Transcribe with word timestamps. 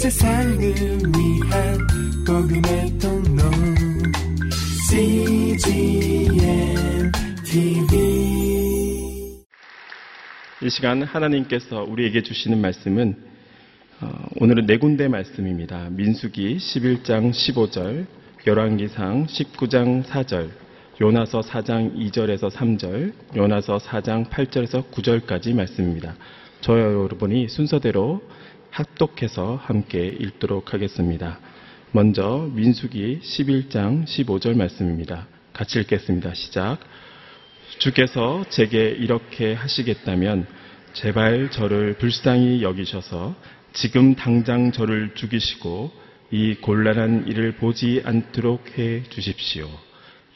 세상을 0.00 0.58
위한 0.58 1.78
복음의 2.26 2.98
통로 2.98 3.42
CGM 4.88 6.32
TV 7.44 7.98
이 10.62 10.70
시간 10.70 11.02
하나님께서 11.02 11.82
우리에게 11.82 12.22
주시는 12.22 12.62
말씀은 12.62 13.14
어, 14.00 14.26
오늘은 14.36 14.64
네 14.64 14.78
군데 14.78 15.06
말씀입니다. 15.06 15.90
민수기 15.90 16.56
11장 16.56 17.30
15절, 17.32 18.06
열왕기상 18.46 19.26
19장 19.26 20.02
4절, 20.04 20.48
요나서 21.02 21.40
4장 21.40 21.94
2절에서 21.94 22.50
3절, 22.50 23.12
요나서 23.36 23.76
4장 23.76 24.30
8절에서 24.30 24.90
9절까지 24.90 25.54
말씀입니다. 25.54 26.14
저 26.62 26.78
여러분이 26.78 27.48
순서대로 27.48 28.22
합독해서 28.70 29.60
함께 29.62 30.06
읽도록 30.06 30.72
하겠습니다. 30.72 31.38
먼저 31.92 32.48
민수기 32.54 33.20
11장 33.22 34.04
15절 34.04 34.56
말씀입니다. 34.56 35.26
같이 35.52 35.80
읽겠습니다. 35.80 36.34
시작. 36.34 36.78
주께서 37.78 38.44
제게 38.48 38.88
이렇게 38.88 39.54
하시겠다면 39.54 40.46
제발 40.92 41.50
저를 41.50 41.94
불쌍히 41.94 42.62
여기셔서 42.62 43.34
지금 43.72 44.14
당장 44.14 44.72
저를 44.72 45.14
죽이시고 45.14 45.90
이 46.32 46.54
곤란한 46.56 47.26
일을 47.26 47.56
보지 47.56 48.02
않도록 48.04 48.78
해 48.78 49.02
주십시오. 49.04 49.68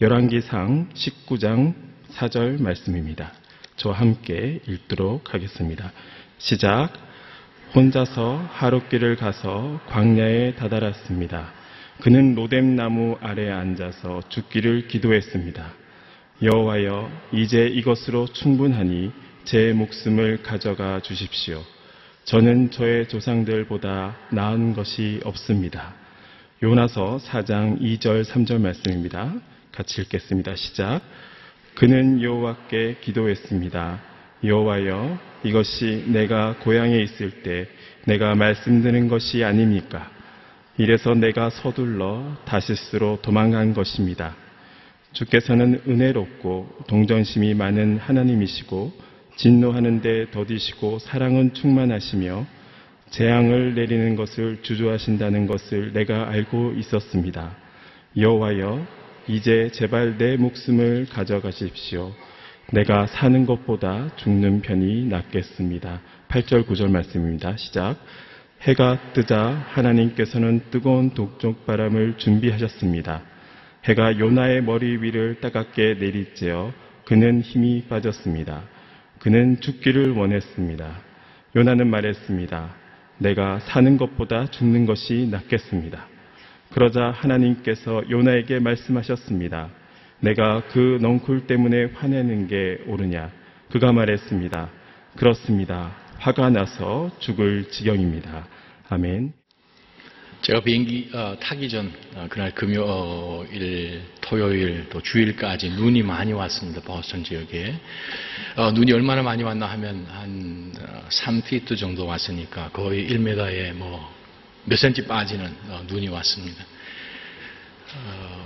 열왕기상 0.01 0.91
19장 0.95 1.75
4절 2.15 2.61
말씀입니다. 2.61 3.33
저와 3.77 3.97
함께 3.97 4.61
읽도록 4.67 5.35
하겠습니다. 5.35 5.93
시작. 6.39 7.04
혼자서 7.75 8.37
하룻길을 8.53 9.17
가서 9.17 9.81
광야에 9.89 10.55
다다랐습니다. 10.55 11.53
그는 12.03 12.37
로뎀나무 12.37 13.19
아래 13.21 13.51
앉아서 13.51 14.23
죽기를 14.29 14.87
기도했습니다. 14.87 15.73
여호와여, 16.41 17.11
이제 17.33 17.67
이것으로 17.67 18.29
충분하니 18.29 19.11
제 19.43 19.73
목숨을 19.73 20.45
가져가 20.45 21.01
주십시오. 21.01 21.65
저는 22.23 22.71
저의 22.71 23.09
조상들보다 23.09 24.19
나은 24.31 24.75
것이 24.75 25.21
없습니다. 25.25 25.95
요나서 26.63 27.19
4장 27.25 27.81
2절 27.81 28.25
3절 28.25 28.61
말씀입니다. 28.61 29.35
같이 29.73 30.01
읽겠습니다. 30.03 30.55
시작. 30.55 31.01
그는 31.75 32.23
여호와께 32.23 32.99
기도했습니다. 33.01 34.01
여호와여, 34.45 35.34
이것이 35.45 36.05
내가 36.09 36.57
고향에 36.59 36.99
있을 37.03 37.43
때 37.43 37.67
내가 38.07 38.35
말씀드린 38.35 39.09
것이 39.09 39.45
아닙니까? 39.45 40.11
이래서 40.77 41.15
내가 41.15 41.51
서둘러 41.51 42.37
다시스로 42.45 43.19
도망간 43.23 43.75
것입니다. 43.75 44.35
주께서는 45.13 45.83
은혜롭고 45.87 46.85
동정심이 46.89 47.55
많은 47.55 47.99
하나님이시고 47.99 48.93
진노하는데 49.37 50.31
더디시고 50.33 50.99
사랑은 50.99 51.55
충만하시며 51.55 52.47
재앙을 53.11 53.75
내리는 53.75 54.17
것을 54.17 54.63
주저하신다는 54.63 55.47
것을 55.47 55.93
내가 55.93 56.29
알고 56.31 56.73
있었습니다. 56.79 57.55
여호와여 58.17 58.87
이제 59.29 59.71
제발 59.73 60.19
내 60.19 60.37
목숨을 60.37 61.07
가져가십시오. 61.11 62.13
내가 62.73 63.07
사는 63.07 63.47
것보다 63.47 64.09
죽는 64.17 64.63
편이 64.63 65.07
낫겠습니다. 65.07 66.01
8절 66.29 66.67
9절 66.67 66.91
말씀입니다. 66.91 67.57
시작. 67.57 67.97
해가 68.63 69.13
뜨자 69.13 69.65
하나님께서는 69.71 70.63
뜨거운 70.71 71.11
독종 71.11 71.55
바람을 71.67 72.17
준비하셨습니다. 72.17 73.23
해가 73.85 74.19
요나의 74.19 74.63
머리 74.63 74.97
위를 75.03 75.41
따갑게 75.41 75.99
내리쬐어 75.99 76.73
그는 77.05 77.43
힘이 77.43 77.85
빠졌습니다. 77.89 78.63
그는 79.19 79.61
죽기를 79.61 80.13
원했습니다. 80.13 81.01
요나는 81.55 81.89
말했습니다. 81.89 82.75
내가 83.19 83.61
사는 83.61 83.97
것보다 83.99 84.47
죽는 84.47 84.87
것이 84.87 85.29
낫겠습니다. 85.31 86.07
그러자 86.73 87.11
하나님께서 87.11 88.03
요나에게 88.11 88.59
말씀하셨습니다. 88.59 89.69
내가 90.25 90.63
그 90.71 90.99
넝쿨 91.03 91.47
때문에 91.47 91.91
화내는 91.95 92.49
게 92.49 92.79
옳으냐? 92.87 93.31
그가 93.71 93.93
말했습니다. 93.93 94.71
그렇습니다. 95.17 95.95
화가 96.19 96.49
나서 96.49 97.11
죽을 97.19 97.69
지경입니다. 97.71 98.49
아멘. 98.89 99.35
제가 100.41 100.61
비행기 100.61 101.11
어, 101.15 101.37
타기 101.41 101.69
전 101.69 101.93
어, 102.15 102.27
그날 102.31 102.55
금요일, 102.55 104.01
토요일 104.23 104.87
또 104.89 105.03
주일까지 105.03 105.71
눈이 105.71 106.03
많이 106.03 106.33
왔습니다. 106.33 106.81
버스턴 106.81 107.23
지역에 107.23 107.75
어, 108.57 108.71
눈이 108.73 108.93
얼마나 108.93 109.23
많이 109.23 109.43
왔나 109.43 109.67
하면 109.67 110.07
한 110.09 110.73
3피트 111.11 111.77
정도 111.79 112.07
왔으니까 112.07 112.71
거의 112.73 113.09
1m에 113.11 113.75
뭐 113.75 114.15
몇 114.67 114.79
센치 114.79 115.07
빠지는 115.07 115.55
눈이 115.89 116.09
왔습니다. 116.09 116.65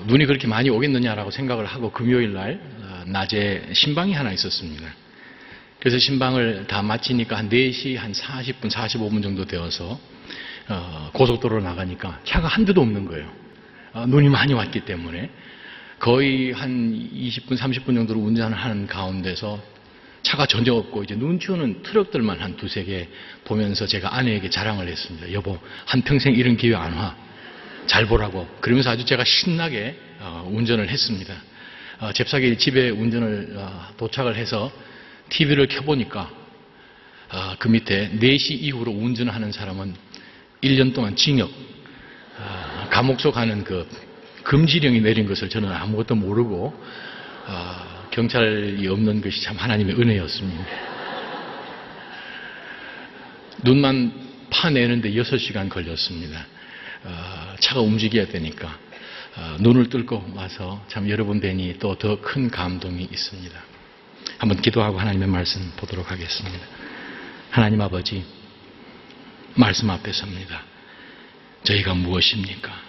눈이 0.06 0.26
그렇게 0.26 0.46
많이 0.46 0.70
오겠느냐라고 0.70 1.30
생각을 1.30 1.66
하고 1.66 1.90
금요일 1.90 2.32
날 2.32 2.60
낮에 3.06 3.68
신방이 3.72 4.12
하나 4.12 4.32
있었습니다. 4.32 4.86
그래서 5.80 5.98
신방을 5.98 6.66
다 6.66 6.82
마치니까 6.82 7.36
한 7.36 7.48
4시 7.48 7.96
한 7.96 8.12
40분, 8.12 8.70
45분 8.70 9.22
정도 9.22 9.44
되어서 9.44 9.98
어, 10.68 11.10
고속도로로 11.14 11.62
나가니까 11.62 12.20
차가 12.24 12.48
한 12.48 12.64
대도 12.64 12.80
없는 12.82 13.06
거예요. 13.06 13.30
어, 13.94 14.04
눈이 14.06 14.28
많이 14.28 14.52
왔기 14.52 14.80
때문에 14.80 15.30
거의 15.98 16.52
한 16.52 16.92
20분, 17.14 17.56
30분 17.56 17.94
정도로 17.94 18.20
운전을 18.20 18.56
하는 18.56 18.86
가운데서 18.86 19.60
차가 20.22 20.46
전혀 20.46 20.74
없고 20.74 21.04
이제 21.04 21.14
눈치 21.14 21.50
오는 21.50 21.82
트럭들만 21.82 22.40
한 22.40 22.56
두세 22.56 22.84
개 22.84 23.08
보면서 23.44 23.86
제가 23.86 24.16
아내에게 24.16 24.50
자랑을 24.50 24.88
했습니다. 24.88 25.32
여보, 25.32 25.58
한평생 25.86 26.34
이런 26.34 26.56
기회 26.56 26.74
안 26.74 26.92
와. 26.94 27.16
잘 27.86 28.06
보라고. 28.06 28.46
그러면서 28.60 28.90
아주 28.90 29.04
제가 29.04 29.24
신나게 29.24 29.98
어, 30.20 30.48
운전을 30.52 30.88
했습니다. 30.88 31.34
어, 32.00 32.12
잽싸게 32.12 32.56
집에 32.56 32.90
운전을 32.90 33.54
어, 33.56 33.88
도착을 33.96 34.36
해서 34.36 34.70
TV를 35.30 35.66
켜보니까 35.68 36.30
어, 37.30 37.54
그 37.58 37.68
밑에 37.68 38.10
4시 38.12 38.52
이후로 38.62 38.90
운전하는 38.92 39.52
사람은 39.52 39.94
1년 40.62 40.94
동안 40.94 41.14
징역, 41.14 41.50
어, 41.50 42.88
감옥 42.90 43.20
속 43.20 43.32
가는 43.32 43.64
그 43.64 43.88
금지령이 44.44 45.00
내린 45.00 45.26
것을 45.26 45.48
저는 45.48 45.70
아무것도 45.70 46.14
모르고 46.14 46.74
어, 47.46 48.08
경찰이 48.10 48.86
없는 48.88 49.20
것이 49.20 49.42
참 49.42 49.56
하나님의 49.56 49.94
은혜였습니다. 49.96 50.64
눈만 53.62 54.12
파내는데 54.50 55.12
6시간 55.12 55.68
걸렸습니다. 55.68 56.46
차가 57.60 57.80
움직여야 57.80 58.26
되니까 58.28 58.78
눈을 59.60 59.88
뚫고 59.88 60.32
와서 60.34 60.84
참 60.88 61.08
여러분 61.08 61.40
뵈니 61.40 61.78
또 61.78 61.94
더 61.94 62.20
큰 62.20 62.50
감동이 62.50 63.04
있습니다. 63.04 63.60
한번 64.38 64.60
기도하고 64.60 64.98
하나님의 64.98 65.28
말씀 65.28 65.72
보도록 65.76 66.10
하겠습니다. 66.10 66.66
하나님 67.50 67.80
아버지, 67.80 68.24
말씀 69.54 69.88
앞에 69.90 70.12
섭니다. 70.12 70.62
저희가 71.64 71.94
무엇입니까? 71.94 72.88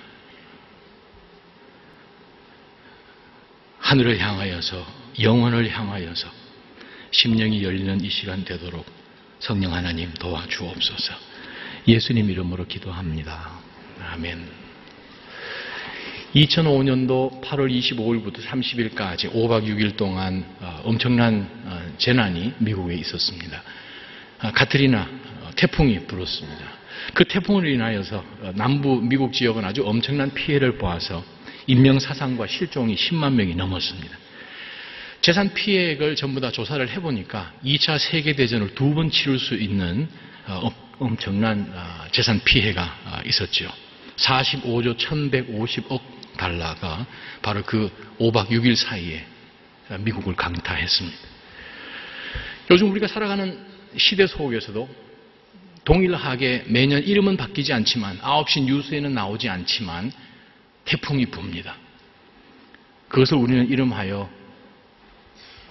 하늘을 3.79 4.19
향하여서, 4.19 4.85
영혼을 5.21 5.69
향하여서, 5.69 6.29
심령이 7.11 7.63
열리는 7.63 8.03
이 8.03 8.09
시간 8.09 8.43
되도록 8.43 8.85
성령 9.39 9.73
하나님 9.73 10.13
도와주옵소서. 10.13 11.13
예수님 11.87 12.29
이름으로 12.29 12.67
기도합니다. 12.67 13.58
아멘. 14.01 14.59
2005년도 16.35 17.41
8월 17.41 17.71
25일부터 17.71 18.37
30일까지 18.43 19.31
5박 19.33 19.65
6일 19.65 19.97
동안 19.97 20.45
어, 20.59 20.81
엄청난 20.83 21.49
어, 21.65 21.81
재난이 21.97 22.53
미국에 22.59 22.93
있었습니다. 22.95 23.63
어, 24.43 24.51
카트리나 24.51 25.09
태풍이 25.55 26.05
불었습니다. 26.05 26.65
그 27.13 27.25
태풍으로 27.25 27.67
인하여서 27.67 28.23
남부 28.55 29.01
미국 29.01 29.33
지역은 29.33 29.65
아주 29.65 29.83
엄청난 29.85 30.31
피해를 30.33 30.77
보아서 30.77 31.23
인명사상과 31.65 32.47
실종이 32.47 32.95
10만 32.95 33.33
명이 33.33 33.55
넘었습니다. 33.55 34.17
재산 35.21 35.53
피해액을 35.53 36.15
전부 36.15 36.39
다 36.39 36.51
조사를 36.51 36.87
해보니까 36.89 37.53
2차 37.65 37.97
세계대전을 37.99 38.75
두 38.75 38.93
번 38.93 39.09
치를 39.09 39.39
수 39.39 39.55
있는 39.55 40.07
엄청난 40.99 41.71
재산 42.11 42.39
피해가 42.43 43.23
있었죠. 43.25 43.69
45조 44.19 44.97
1150억 44.97 46.01
달러가 46.37 47.05
바로 47.41 47.63
그 47.63 47.89
5박 48.19 48.49
6일 48.49 48.75
사이에 48.75 49.25
미국을 49.99 50.35
강타했습니다. 50.35 51.17
요즘 52.71 52.91
우리가 52.91 53.07
살아가는 53.07 53.57
시대 53.97 54.27
속에서도 54.27 54.87
동일하게 55.83 56.65
매년 56.67 57.03
이름은 57.03 57.37
바뀌지 57.37 57.73
않지만 57.73 58.19
9시 58.19 58.63
뉴스에는 58.63 59.13
나오지 59.13 59.49
않지만 59.49 60.11
태풍이 60.85 61.25
붑니다. 61.25 61.73
그것을 63.07 63.37
우리는 63.37 63.67
이름하여 63.69 64.29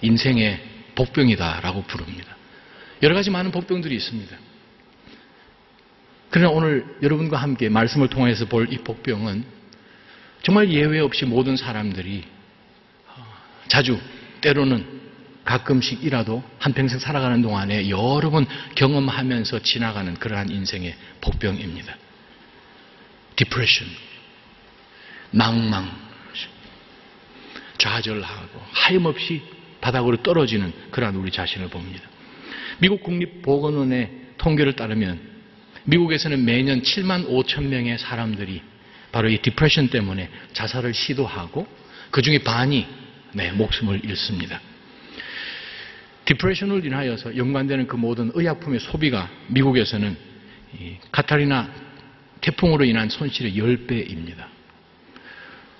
인생의 0.01 0.61
복병이다라고 0.95 1.83
부릅니다. 1.83 2.35
여러 3.01 3.15
가지 3.15 3.29
많은 3.29 3.51
복병들이 3.51 3.95
있습니다. 3.95 4.35
그러나 6.29 6.51
오늘 6.51 6.85
여러분과 7.01 7.37
함께 7.37 7.69
말씀을 7.69 8.07
통해서 8.07 8.45
볼 8.45 8.67
이 8.71 8.77
복병은 8.77 9.43
정말 10.43 10.71
예외 10.71 10.99
없이 10.99 11.25
모든 11.25 11.57
사람들이 11.57 12.23
자주 13.67 13.99
때로는 14.41 14.99
가끔씩이라도 15.43 16.43
한평생 16.59 16.99
살아가는 16.99 17.41
동안에 17.41 17.89
여러 17.89 18.29
번 18.29 18.45
경험하면서 18.75 19.59
지나가는 19.63 20.13
그러한 20.13 20.49
인생의 20.49 20.95
복병입니다. 21.21 21.95
디프레션, 23.35 23.87
낭망, 25.31 25.89
좌절하고 27.77 28.61
하염없이 28.71 29.41
바닥으로 29.81 30.17
떨어지는 30.17 30.73
그러한 30.91 31.15
우리 31.15 31.31
자신을 31.31 31.69
봅니다. 31.69 32.07
미국 32.79 33.01
국립보건원의 33.03 34.11
통계를 34.37 34.73
따르면 34.75 35.38
미국에서는 35.85 36.43
매년 36.43 36.81
7만 36.81 37.27
5천 37.27 37.63
명의 37.63 37.97
사람들이 37.97 38.61
바로 39.11 39.29
이 39.29 39.37
depression 39.37 39.89
때문에 39.89 40.29
자살을 40.53 40.93
시도하고 40.93 41.67
그 42.11 42.21
중에 42.21 42.39
반이 42.39 42.87
네, 43.33 43.51
목숨을 43.51 44.03
잃습니다. 44.05 44.59
depression을 46.25 46.85
인하여서 46.85 47.37
연관되는 47.37 47.87
그 47.87 47.95
모든 47.95 48.31
의약품의 48.33 48.79
소비가 48.79 49.29
미국에서는 49.47 50.15
카타리나 51.11 51.69
태풍으로 52.41 52.85
인한 52.85 53.09
손실의 53.09 53.53
10배입니다. 53.53 54.45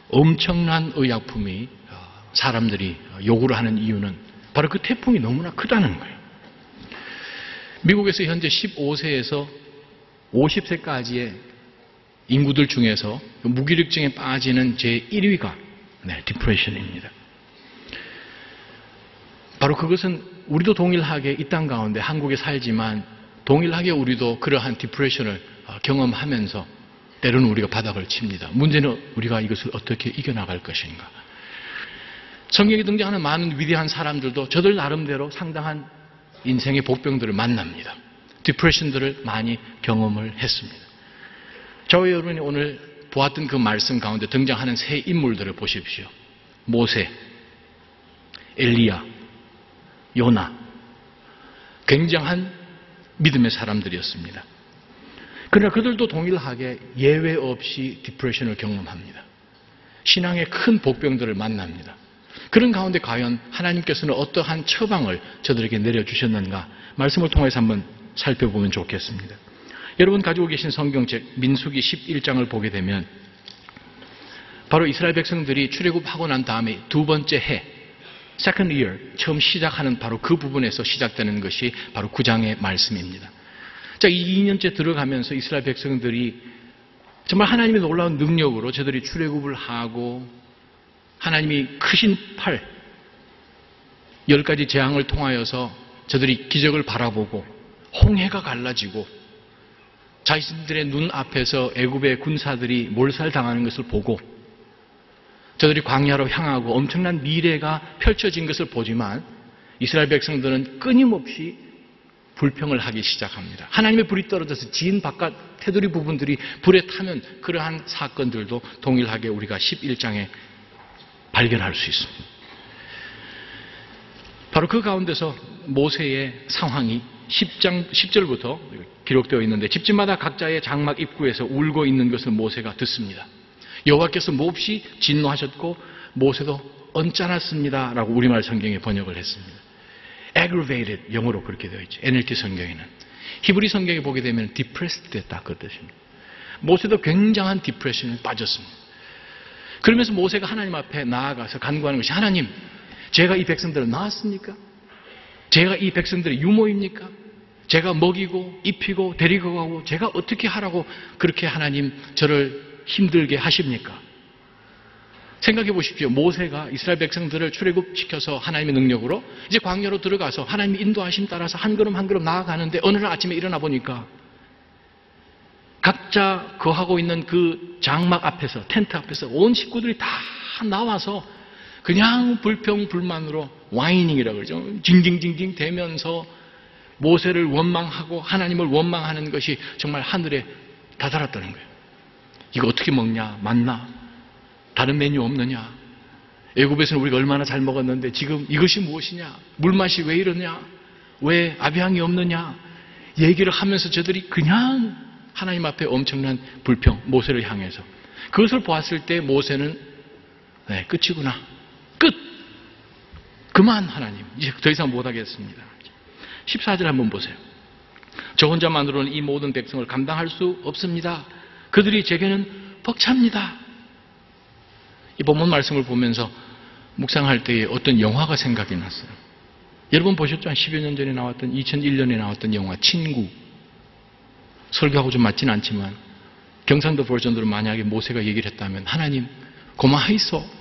엄청난 0.09 0.91
의약품이 0.95 1.69
어, 1.89 2.23
사람들이 2.33 2.97
요구를 3.25 3.55
하는 3.55 3.77
이유는 3.77 4.15
바로 4.53 4.67
그 4.69 4.79
태풍이 4.79 5.19
너무나 5.19 5.51
크다는 5.51 5.99
거예요. 5.99 6.19
미국에서 7.83 8.23
현재 8.23 8.47
15세에서 8.47 9.47
50세까지의 10.33 11.33
인구들 12.27 12.67
중에서 12.67 13.19
그 13.41 13.47
무기력증에 13.47 14.13
빠지는 14.13 14.77
제 14.77 15.07
1위가 15.11 15.53
네, 16.03 16.21
디프레션입니다. 16.25 17.09
바로 19.59 19.75
그것은 19.75 20.23
우리도 20.47 20.73
동일하게 20.73 21.37
이 21.39 21.49
땅 21.49 21.67
가운데 21.67 21.99
한국에 21.99 22.35
살지만 22.35 23.03
동일하게 23.45 23.91
우리도 23.91 24.39
그러한 24.39 24.77
디프레션을 24.77 25.41
어, 25.67 25.77
경험하면서 25.83 26.65
때로는 27.21 27.49
우리가 27.49 27.67
바닥을 27.67 28.07
칩니다. 28.07 28.49
문제는 28.53 29.13
우리가 29.15 29.41
이것을 29.41 29.71
어떻게 29.73 30.09
이겨나갈 30.09 30.63
것인가. 30.63 31.09
성경에 32.51 32.83
등장하는 32.83 33.21
많은 33.21 33.59
위대한 33.59 33.87
사람들도 33.87 34.49
저들 34.49 34.75
나름대로 34.75 35.29
상당한 35.29 35.85
인생의 36.45 36.81
복병들을 36.83 37.33
만납니다. 37.33 37.95
디프레션들을 38.43 39.21
많이 39.23 39.57
경험을 39.81 40.37
했습니다. 40.37 40.79
저와 41.87 42.09
여러분이 42.09 42.39
오늘 42.39 42.79
보았던 43.11 43.47
그 43.47 43.55
말씀 43.55 43.99
가운데 43.99 44.27
등장하는 44.27 44.75
세 44.75 45.03
인물들을 45.05 45.53
보십시오. 45.53 46.07
모세, 46.65 47.09
엘리야, 48.57 49.03
요나. 50.17 50.57
굉장한 51.87 52.51
믿음의 53.17 53.49
사람들이었습니다. 53.49 54.43
그러나 55.49 55.73
그들도 55.73 56.07
동일하게 56.07 56.79
예외 56.97 57.35
없이 57.35 58.01
디프레션을 58.03 58.55
경험합니다. 58.55 59.23
신앙의 60.03 60.45
큰 60.45 60.79
복병들을 60.79 61.33
만납니다. 61.33 61.95
그런 62.51 62.71
가운데 62.71 62.99
과연 62.99 63.39
하나님께서는 63.51 64.13
어떠한 64.13 64.65
처방을 64.65 65.19
저들에게 65.41 65.79
내려주셨는가 65.79 66.67
말씀을 66.95 67.29
통해서 67.29 67.59
한번 67.59 67.83
살펴보면 68.19 68.71
좋겠습니다. 68.71 69.35
여러분 69.99 70.21
가지고 70.21 70.47
계신 70.47 70.69
성경책 70.69 71.33
민수기 71.35 71.79
11장을 71.79 72.47
보게 72.49 72.69
되면 72.69 73.05
바로 74.69 74.85
이스라엘 74.85 75.13
백성들이 75.13 75.71
출애굽하고 75.71 76.27
난 76.27 76.45
다음에 76.45 76.79
두 76.89 77.05
번째 77.05 77.37
해 77.37 77.63
second 78.39 78.73
year 78.73 78.99
처음 79.17 79.39
시작하는 79.39 79.99
바로 79.99 80.19
그 80.19 80.37
부분에서 80.37 80.83
시작되는 80.83 81.41
것이 81.41 81.73
바로 81.93 82.09
9장의 82.09 82.61
말씀입니다. 82.61 83.29
자, 83.97 84.07
이 84.07 84.43
2년째 84.43 84.75
들어가면서 84.75 85.33
이스라엘 85.33 85.63
백성들이 85.63 86.41
정말 87.25 87.49
하나님의 87.49 87.81
놀라운 87.81 88.17
능력으로 88.17 88.71
저들이 88.71 89.03
출애굽을 89.03 89.53
하고 89.53 90.25
하나님이 91.17 91.79
크신 91.79 92.17
팔, 92.37 92.65
열 94.29 94.43
가지 94.43 94.67
재앙을 94.67 95.03
통하여서 95.03 95.75
저들이 96.07 96.47
기적을 96.47 96.83
바라보고 96.83 97.58
홍해가 97.93 98.41
갈라지고 98.41 99.07
자신들의 100.23 100.85
눈 100.85 101.09
앞에서 101.11 101.71
애굽의 101.75 102.19
군사들이 102.19 102.89
몰살당하는 102.91 103.63
것을 103.63 103.85
보고 103.85 104.19
저들이 105.57 105.81
광야로 105.81 106.29
향하고 106.29 106.73
엄청난 106.75 107.21
미래가 107.21 107.97
펼쳐진 107.99 108.45
것을 108.45 108.65
보지만 108.65 109.23
이스라엘 109.79 110.07
백성들은 110.09 110.79
끊임없이 110.79 111.57
불평을 112.35 112.79
하기 112.79 113.03
시작합니다. 113.03 113.67
하나님의 113.69 114.07
불이 114.07 114.29
떨어져서 114.29 114.71
지인 114.71 115.01
바깥 115.01 115.33
테두리 115.57 115.89
부분들이 115.89 116.37
불에 116.61 116.81
타면 116.81 117.21
그러한 117.41 117.83
사건들도 117.85 118.61
동일하게 118.79 119.27
우리가 119.27 119.57
11장에 119.57 120.27
발견할 121.33 121.75
수 121.75 121.89
있습니다. 121.89 122.23
바로 124.51 124.67
그 124.67 124.81
가운데서 124.81 125.35
모세의 125.65 126.45
상황이 126.47 127.01
10장 127.29 127.89
10절부터 127.91 128.59
기록되어 129.05 129.41
있는데 129.43 129.67
집집마다 129.67 130.17
각자의 130.17 130.61
장막 130.61 130.99
입구에서 130.99 131.45
울고 131.45 131.85
있는 131.85 132.11
것을 132.11 132.31
모세가 132.31 132.73
듣습니다. 132.75 133.25
여호와께서 133.87 134.31
몹시 134.31 134.83
진노하셨고 134.99 135.77
모세도 136.13 136.89
언짢았습니다라고 136.93 138.13
우리말 138.13 138.43
성경에 138.43 138.79
번역을 138.79 139.15
했습니다. 139.15 139.53
aggravated 140.35 141.13
영어로 141.13 141.43
그렇게 141.43 141.69
되어 141.69 141.81
있죠. 141.81 141.99
NLT 142.03 142.35
성경에는 142.35 142.83
히브리 143.43 143.69
성경에 143.69 144.01
보게 144.01 144.21
되면 144.21 144.53
depressed 144.53 145.09
됐다 145.11 145.41
그 145.43 145.57
뜻입니다. 145.57 145.93
모세도 146.61 147.01
굉장한 147.01 147.61
디프레션에 147.61 148.17
빠졌습니다. 148.21 148.73
그러면서 149.81 150.11
모세가 150.13 150.45
하나님 150.45 150.75
앞에 150.75 151.05
나아가서 151.05 151.59
간구하는 151.59 151.99
것이 151.99 152.11
하나님, 152.11 152.47
제가 153.11 153.35
이 153.35 153.45
백성들을 153.45 153.89
낳았습니까? 153.89 154.55
제가 155.49 155.75
이 155.75 155.91
백성들의 155.91 156.41
유모입니까? 156.41 157.09
제가 157.67 157.93
먹이고 157.93 158.61
입히고 158.63 159.15
데리고 159.17 159.55
가고 159.55 159.83
제가 159.83 160.11
어떻게 160.13 160.47
하라고 160.47 160.85
그렇게 161.17 161.45
하나님 161.45 161.93
저를 162.15 162.81
힘들게 162.85 163.37
하십니까? 163.37 163.93
생각해 165.39 165.71
보십시오. 165.71 166.09
모세가 166.09 166.69
이스라엘 166.71 166.99
백성들을 166.99 167.51
출애굽시켜서 167.51 168.37
하나님의 168.37 168.73
능력으로 168.73 169.23
이제 169.47 169.59
광야로 169.59 170.01
들어가서 170.01 170.43
하나님의 170.43 170.81
인도하심 170.81 171.27
따라서 171.27 171.57
한 171.57 171.77
걸음 171.77 171.95
한 171.95 172.07
걸음 172.07 172.23
나아가는데 172.23 172.79
어느 172.83 172.97
날 172.97 173.11
아침에 173.11 173.35
일어나 173.35 173.57
보니까 173.59 174.05
각자 175.81 176.55
거하고 176.59 176.99
있는 176.99 177.25
그 177.25 177.77
장막 177.81 178.25
앞에서 178.25 178.67
텐트 178.67 178.97
앞에서 178.97 179.27
온 179.27 179.53
식구들이 179.53 179.97
다 179.97 180.07
나와서 180.65 181.25
그냥 181.83 182.39
불평 182.41 182.87
불만으로 182.89 183.49
와이닝이라고 183.71 184.35
그러죠. 184.35 184.81
징징징징 184.83 185.55
대면서 185.55 186.25
모세를 186.97 187.45
원망하고 187.45 188.19
하나님을 188.21 188.65
원망하는 188.67 189.31
것이 189.31 189.57
정말 189.77 190.01
하늘에 190.01 190.45
다다랐다는 190.97 191.51
거예요. 191.51 191.67
이거 192.55 192.67
어떻게 192.67 192.91
먹냐? 192.91 193.39
맞나? 193.41 193.87
다른 194.73 194.97
메뉴 194.97 195.23
없느냐? 195.23 195.71
애굽에서는 196.57 197.01
우리가 197.01 197.17
얼마나 197.17 197.43
잘 197.43 197.61
먹었는데 197.61 198.11
지금 198.11 198.45
이것이 198.49 198.81
무엇이냐? 198.81 199.37
물맛이 199.57 200.03
왜 200.03 200.17
이러냐? 200.17 200.59
왜 201.21 201.55
아비향이 201.59 201.99
없느냐? 202.01 202.55
얘기를 203.17 203.51
하면서 203.51 203.89
저들이 203.89 204.23
그냥 204.29 204.95
하나님 205.33 205.65
앞에 205.65 205.85
엄청난 205.85 206.39
불평, 206.63 207.01
모세를 207.05 207.49
향해서. 207.49 207.83
그것을 208.31 208.61
보았을 208.61 209.05
때 209.05 209.19
모세는 209.21 209.79
네, 210.67 210.85
끝이구나. 210.87 211.35
끝! 213.59 213.61
그만 213.61 213.83
하나님. 213.89 214.25
이제 214.37 214.53
더 214.61 214.69
이상 214.69 214.89
못하겠습니다. 214.89 215.61
14절 216.45 216.83
한번 216.83 217.09
보세요. 217.09 217.35
저 218.37 218.47
혼자만으로는 218.47 219.11
이 219.11 219.21
모든 219.21 219.51
백성을 219.51 219.85
감당할 219.85 220.29
수 220.29 220.59
없습니다. 220.63 221.25
그들이 221.69 222.05
제게는 222.05 222.79
벅찹니다. 222.83 223.53
이 225.19 225.23
본문 225.23 225.49
말씀을 225.49 225.83
보면서 225.83 226.31
묵상할 226.95 227.43
때에 227.43 227.65
어떤 227.65 227.99
영화가 227.99 228.37
생각이 228.37 228.75
났어요. 228.77 229.09
여러분 229.91 230.15
보셨죠? 230.15 230.47
한 230.47 230.55
10여 230.55 230.79
년 230.79 230.95
전에 230.95 231.11
나왔던 231.11 231.53
2001년에 231.53 232.15
나왔던 232.17 232.53
영화 232.55 232.77
친구. 232.77 233.27
설교하고 234.71 235.09
좀 235.09 235.23
맞진 235.23 235.49
않지만 235.49 235.95
경상도 236.65 237.03
버전으로 237.03 237.45
만약에 237.45 237.83
모세가 237.83 238.23
얘기를 238.23 238.49
했다면 238.51 238.83
하나님 238.85 239.27
고마하이소 239.75 240.58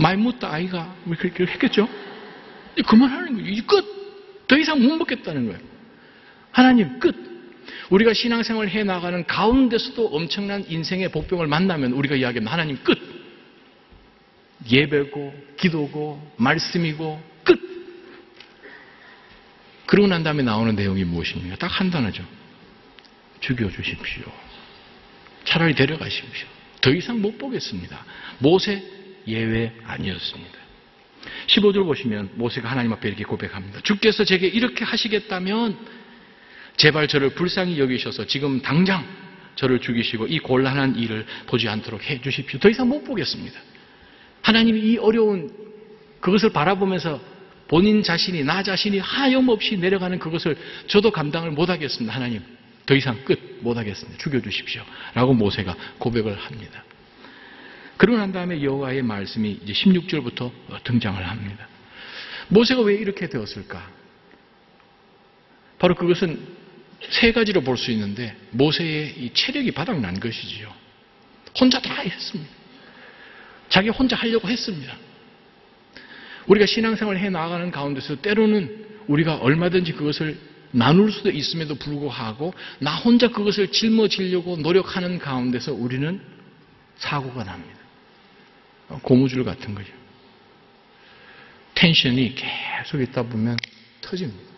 말 0.00 0.16
묻다 0.16 0.50
아이가 0.52 0.94
왜 1.06 1.14
그렇게 1.16 1.44
했겠죠? 1.44 1.88
이제 2.72 2.82
그만하는 2.82 3.36
거죠. 3.36 3.66
끝. 3.66 4.46
더 4.48 4.56
이상 4.56 4.82
못 4.82 4.96
먹겠다는 4.96 5.46
거예요. 5.46 5.60
하나님 6.52 6.98
끝. 6.98 7.14
우리가 7.90 8.14
신앙생활 8.14 8.68
해 8.68 8.82
나가는 8.82 9.24
가운데서도 9.26 10.08
엄청난 10.08 10.64
인생의 10.66 11.10
복병을 11.10 11.46
만나면 11.46 11.92
우리가 11.92 12.16
이야기하면 12.16 12.50
하나님 12.52 12.78
끝. 12.82 12.98
예배고 14.70 15.34
기도고 15.58 16.32
말씀이고 16.36 17.20
끝. 17.44 17.60
그러고 19.86 20.08
난 20.08 20.22
다음에 20.22 20.42
나오는 20.42 20.74
내용이 20.74 21.04
무엇입니까? 21.04 21.56
딱 21.56 21.66
한 21.68 21.90
단어죠. 21.90 22.24
죽여주십시오. 23.40 24.24
차라리 25.44 25.74
데려가십시오. 25.74 26.46
더 26.80 26.90
이상 26.90 27.20
못 27.20 27.36
보겠습니다. 27.38 28.04
모세 28.38 28.82
예외 29.30 29.72
아니었습니다. 29.84 30.58
15절 31.46 31.84
보시면 31.84 32.30
모세가 32.34 32.70
하나님 32.70 32.92
앞에 32.92 33.08
이렇게 33.08 33.24
고백합니다. 33.24 33.80
주께서 33.82 34.24
제게 34.24 34.46
이렇게 34.46 34.84
하시겠다면 34.84 35.76
제발 36.76 37.08
저를 37.08 37.30
불쌍히 37.30 37.78
여기셔서 37.78 38.26
지금 38.26 38.62
당장 38.62 39.06
저를 39.56 39.80
죽이시고 39.80 40.28
이 40.28 40.38
곤란한 40.38 40.96
일을 40.96 41.26
보지 41.46 41.68
않도록 41.68 42.02
해 42.04 42.20
주십시오. 42.20 42.58
더 42.58 42.70
이상 42.70 42.88
못 42.88 43.04
보겠습니다. 43.04 43.60
하나님이 44.42 44.80
이 44.80 44.96
어려운 44.96 45.50
그것을 46.20 46.50
바라보면서 46.50 47.20
본인 47.68 48.02
자신이 48.02 48.42
나 48.44 48.62
자신이 48.62 48.98
하염없이 48.98 49.76
내려가는 49.76 50.18
그것을 50.18 50.56
저도 50.86 51.10
감당을 51.10 51.50
못 51.50 51.68
하겠습니다. 51.68 52.14
하나님 52.14 52.42
더 52.86 52.94
이상 52.94 53.22
끝 53.24 53.50
못 53.60 53.76
하겠습니다. 53.76 54.18
죽여 54.18 54.40
주십시오. 54.40 54.82
라고 55.14 55.34
모세가 55.34 55.74
고백을 55.98 56.36
합니다. 56.36 56.84
그러고 58.00 58.16
난 58.16 58.32
다음에 58.32 58.62
여호와의 58.62 59.02
말씀이 59.02 59.60
이제 59.62 59.74
16절부터 59.74 60.50
등장을 60.84 61.22
합니다. 61.22 61.68
모세가 62.48 62.80
왜 62.80 62.94
이렇게 62.94 63.28
되었을까? 63.28 63.86
바로 65.78 65.94
그것은 65.94 66.40
세 67.10 67.30
가지로 67.32 67.60
볼 67.60 67.76
수 67.76 67.90
있는데 67.90 68.34
모세의 68.52 69.16
이 69.18 69.34
체력이 69.34 69.72
바닥난 69.72 70.18
것이지요. 70.18 70.72
혼자 71.60 71.78
다 71.78 72.00
했습니다. 72.00 72.50
자기 73.68 73.90
혼자 73.90 74.16
하려고 74.16 74.48
했습니다. 74.48 74.96
우리가 76.46 76.64
신앙생활 76.64 77.18
해 77.18 77.28
나가는 77.28 77.70
가운데서 77.70 78.22
때로는 78.22 78.86
우리가 79.08 79.36
얼마든지 79.36 79.92
그것을 79.92 80.38
나눌 80.70 81.12
수도 81.12 81.30
있음에도 81.30 81.74
불구하고 81.74 82.54
나 82.78 82.96
혼자 82.96 83.28
그것을 83.28 83.68
짊어지려고 83.72 84.56
노력하는 84.56 85.18
가운데서 85.18 85.74
우리는 85.74 86.18
사고가 86.96 87.44
납니다. 87.44 87.79
고무줄 89.02 89.44
같은 89.44 89.74
거죠. 89.74 89.92
텐션이 91.74 92.34
계속 92.34 93.00
있다 93.00 93.22
보면 93.22 93.56
터집니다. 94.00 94.50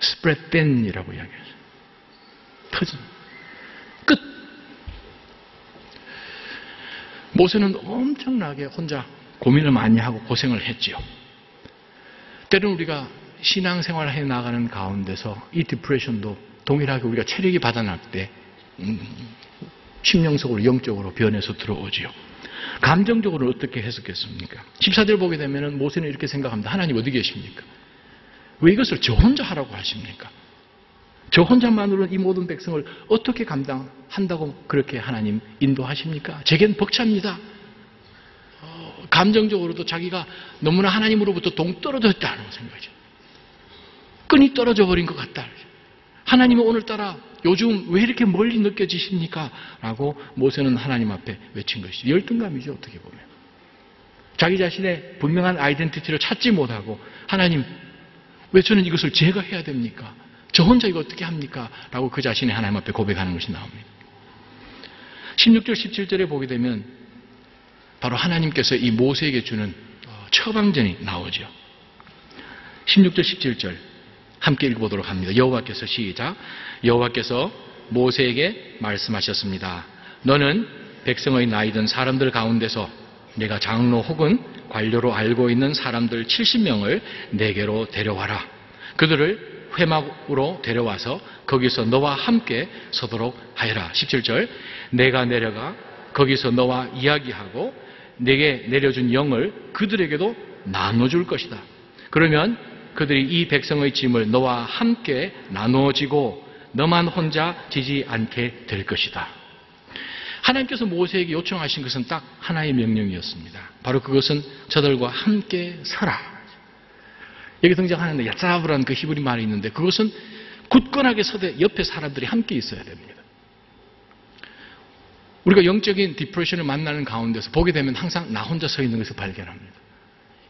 스프레펜이라고 0.00 1.12
이야기하죠. 1.12 1.52
터집니다. 2.70 3.10
끝! 4.04 4.18
모세는 7.32 7.76
엄청나게 7.84 8.64
혼자 8.64 9.06
고민을 9.38 9.70
많이 9.70 9.98
하고 9.98 10.20
고생을 10.20 10.62
했지요. 10.62 10.98
때로는 12.50 12.76
우리가 12.76 13.08
신앙생활을 13.40 14.12
해 14.12 14.22
나가는 14.24 14.68
가운데서 14.68 15.48
이 15.52 15.62
디프레션도 15.64 16.36
동일하게 16.64 17.04
우리가 17.06 17.24
체력이 17.24 17.60
받아날 17.60 18.00
때 18.10 18.30
음, 18.80 19.00
심령속으로 20.02 20.64
영적으로 20.64 21.12
변해서 21.12 21.56
들어오지요. 21.56 22.10
감정적으로 22.80 23.48
어떻게 23.48 23.82
해석했습니까? 23.82 24.62
14절 24.80 25.18
보게 25.18 25.36
되면 25.36 25.78
모세는 25.78 26.08
이렇게 26.08 26.26
생각합니다. 26.26 26.70
하나님 26.70 26.96
어디 26.96 27.10
계십니까? 27.10 27.62
왜 28.60 28.72
이것을 28.72 29.00
저 29.00 29.14
혼자 29.14 29.44
하라고 29.44 29.74
하십니까? 29.74 30.30
저 31.30 31.42
혼자만으로는 31.42 32.12
이 32.12 32.18
모든 32.18 32.46
백성을 32.46 32.84
어떻게 33.08 33.44
감당한다고 33.44 34.64
그렇게 34.66 34.98
하나님 34.98 35.40
인도하십니까? 35.60 36.42
제겐 36.44 36.76
벅찹니다. 36.76 37.38
어, 38.62 39.06
감정적으로도 39.10 39.84
자기가 39.84 40.26
너무나 40.60 40.88
하나님으로부터 40.88 41.50
동떨어져 41.50 42.08
있다는 42.08 42.50
생각이죠. 42.50 42.90
끈이 44.26 44.54
떨어져 44.54 44.86
버린 44.86 45.06
것 45.06 45.16
같다. 45.16 45.46
하나님은 46.28 46.62
오늘따라 46.62 47.16
요즘 47.46 47.90
왜 47.90 48.02
이렇게 48.02 48.24
멀리 48.26 48.58
느껴지십니까? 48.58 49.50
라고 49.80 50.20
모세는 50.34 50.76
하나님 50.76 51.10
앞에 51.10 51.38
외친 51.54 51.80
것이죠. 51.80 52.10
열등감이죠, 52.10 52.72
어떻게 52.74 52.98
보면. 52.98 53.18
자기 54.36 54.58
자신의 54.58 55.16
분명한 55.20 55.58
아이덴티티를 55.58 56.18
찾지 56.18 56.50
못하고 56.50 57.00
하나님, 57.26 57.64
왜 58.52 58.60
저는 58.60 58.84
이것을 58.84 59.12
제가 59.12 59.40
해야 59.40 59.62
됩니까? 59.62 60.14
저 60.52 60.64
혼자 60.64 60.86
이거 60.86 61.00
어떻게 61.00 61.24
합니까? 61.24 61.70
라고 61.90 62.10
그 62.10 62.20
자신의 62.20 62.54
하나님 62.54 62.76
앞에 62.76 62.92
고백하는 62.92 63.32
것이 63.32 63.50
나옵니다. 63.50 63.84
16절, 65.36 65.72
17절에 65.72 66.28
보게 66.28 66.46
되면 66.46 66.84
바로 68.00 68.16
하나님께서 68.16 68.76
이 68.76 68.90
모세에게 68.90 69.44
주는 69.44 69.74
어, 70.06 70.26
처방전이 70.30 70.98
나오죠. 71.00 71.48
16절, 72.86 73.20
17절 73.20 73.76
함께 74.40 74.66
읽어보도록 74.68 75.08
합니다. 75.08 75.34
여호와께서 75.34 75.86
시작. 75.86 76.36
여호와께서 76.84 77.50
모세에게 77.88 78.76
말씀하셨습니다. 78.80 79.84
너는 80.22 80.66
백성의 81.04 81.46
나이든 81.46 81.86
사람들 81.86 82.30
가운데서 82.30 82.88
내가 83.36 83.58
장로 83.58 84.00
혹은 84.00 84.40
관료로 84.68 85.14
알고 85.14 85.50
있는 85.50 85.74
사람들 85.74 86.24
70명을 86.24 87.00
내게로 87.30 87.86
데려와라. 87.86 88.44
그들을 88.96 89.68
회막으로 89.78 90.60
데려와서 90.62 91.20
거기서 91.46 91.84
너와 91.86 92.14
함께 92.14 92.68
서도록 92.90 93.38
하여라. 93.54 93.92
17절. 93.92 94.48
내가 94.90 95.24
내려가 95.24 95.74
거기서 96.12 96.50
너와 96.50 96.88
이야기하고 96.94 97.74
내게 98.16 98.66
내려준 98.68 99.12
영을 99.12 99.52
그들에게도 99.72 100.34
나눠줄 100.64 101.26
것이다. 101.26 101.58
그러면 102.10 102.58
그들이 102.94 103.22
이 103.22 103.48
백성의 103.48 103.92
짐을 103.92 104.30
너와 104.30 104.62
함께 104.62 105.34
나누어지고 105.50 106.46
너만 106.72 107.08
혼자 107.08 107.56
지지 107.70 108.04
않게 108.08 108.64
될 108.66 108.86
것이다. 108.86 109.28
하나님께서 110.42 110.86
모세에게 110.86 111.32
요청하신 111.32 111.82
것은 111.82 112.06
딱 112.06 112.24
하나의 112.40 112.72
명령이었습니다. 112.72 113.60
바로 113.82 114.00
그것은 114.00 114.42
저들과 114.68 115.08
함께 115.08 115.78
서라. 115.82 116.38
여기 117.64 117.74
등장하는 117.74 118.24
야짜브라는 118.24 118.84
그 118.84 118.92
히브리 118.92 119.20
말이 119.20 119.42
있는데 119.42 119.70
그것은 119.70 120.12
굳건하게 120.68 121.22
서되 121.22 121.60
옆에 121.60 121.82
사람들이 121.82 122.26
함께 122.26 122.54
있어야 122.54 122.82
됩니다. 122.82 123.14
우리가 125.44 125.64
영적인 125.64 126.16
디프레션을 126.16 126.64
만나는 126.64 127.04
가운데서 127.04 127.50
보게 127.50 127.72
되면 127.72 127.94
항상 127.94 128.32
나 128.32 128.42
혼자 128.42 128.68
서 128.68 128.82
있는 128.82 128.98
것을 128.98 129.16
발견합니다. 129.16 129.72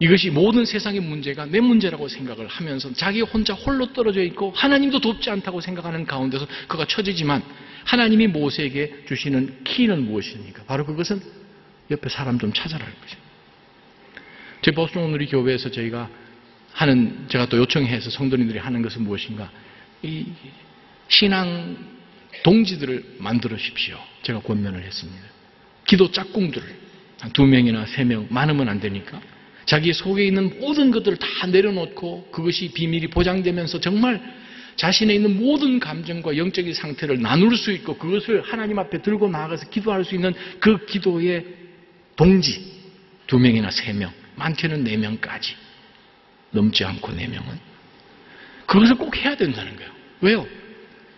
이것이 0.00 0.30
모든 0.30 0.64
세상의 0.64 1.00
문제가 1.00 1.44
내 1.46 1.60
문제라고 1.60 2.08
생각을 2.08 2.46
하면서 2.46 2.92
자기 2.92 3.20
혼자 3.20 3.52
홀로 3.54 3.92
떨어져 3.92 4.22
있고 4.22 4.52
하나님도 4.54 5.00
돕지 5.00 5.28
않다고 5.30 5.60
생각하는 5.60 6.06
가운데서 6.06 6.46
그가 6.68 6.84
처지지만 6.86 7.42
하나님이 7.84 8.28
모세에게 8.28 9.04
주시는 9.08 9.64
키는 9.64 10.04
무엇입니까? 10.04 10.64
바로 10.64 10.84
그것은 10.86 11.20
옆에 11.90 12.08
사람 12.08 12.38
좀 12.38 12.52
찾아라는 12.52 12.92
것입니다. 12.92 13.28
제 14.62 14.70
보스턴 14.72 15.04
오늘 15.04 15.22
이 15.22 15.26
교회에서 15.26 15.70
저희가 15.70 16.08
하는 16.72 17.26
제가 17.28 17.46
또 17.46 17.56
요청해서 17.58 18.10
성도님들이 18.10 18.58
하는 18.58 18.82
것은 18.82 19.02
무엇인가? 19.02 19.50
이 20.02 20.26
신앙 21.08 21.76
동지들을 22.44 23.16
만들으십시오. 23.18 23.98
제가 24.22 24.40
권면을 24.40 24.84
했습니다. 24.84 25.22
기도 25.86 26.12
짝꿍들을 26.12 26.88
한 27.20 27.32
두 27.32 27.44
명이나 27.46 27.84
세 27.86 28.04
명 28.04 28.28
많으면 28.30 28.68
안 28.68 28.78
되니까 28.78 29.20
자기 29.68 29.92
속에 29.92 30.26
있는 30.26 30.58
모든 30.60 30.90
것들을 30.90 31.18
다 31.18 31.46
내려놓고 31.46 32.30
그것이 32.32 32.72
비밀이 32.72 33.08
보장되면서 33.08 33.80
정말 33.80 34.18
자신에 34.76 35.14
있는 35.14 35.36
모든 35.38 35.78
감정과 35.78 36.38
영적인 36.38 36.72
상태를 36.72 37.20
나눌 37.20 37.54
수 37.54 37.70
있고 37.72 37.98
그것을 37.98 38.40
하나님 38.40 38.78
앞에 38.78 39.02
들고 39.02 39.28
나아가서 39.28 39.68
기도할 39.68 40.06
수 40.06 40.14
있는 40.14 40.32
그 40.58 40.86
기도의 40.86 41.44
동지 42.16 42.78
두 43.26 43.38
명이나 43.38 43.70
세 43.70 43.92
명, 43.92 44.10
많게는 44.36 44.84
네 44.84 44.96
명까지 44.96 45.54
넘지 46.52 46.84
않고 46.84 47.12
네 47.12 47.26
명은 47.26 47.58
그것을 48.64 48.94
꼭 48.96 49.14
해야 49.18 49.36
된다는 49.36 49.76
거예요. 49.76 49.90
왜요? 50.22 50.46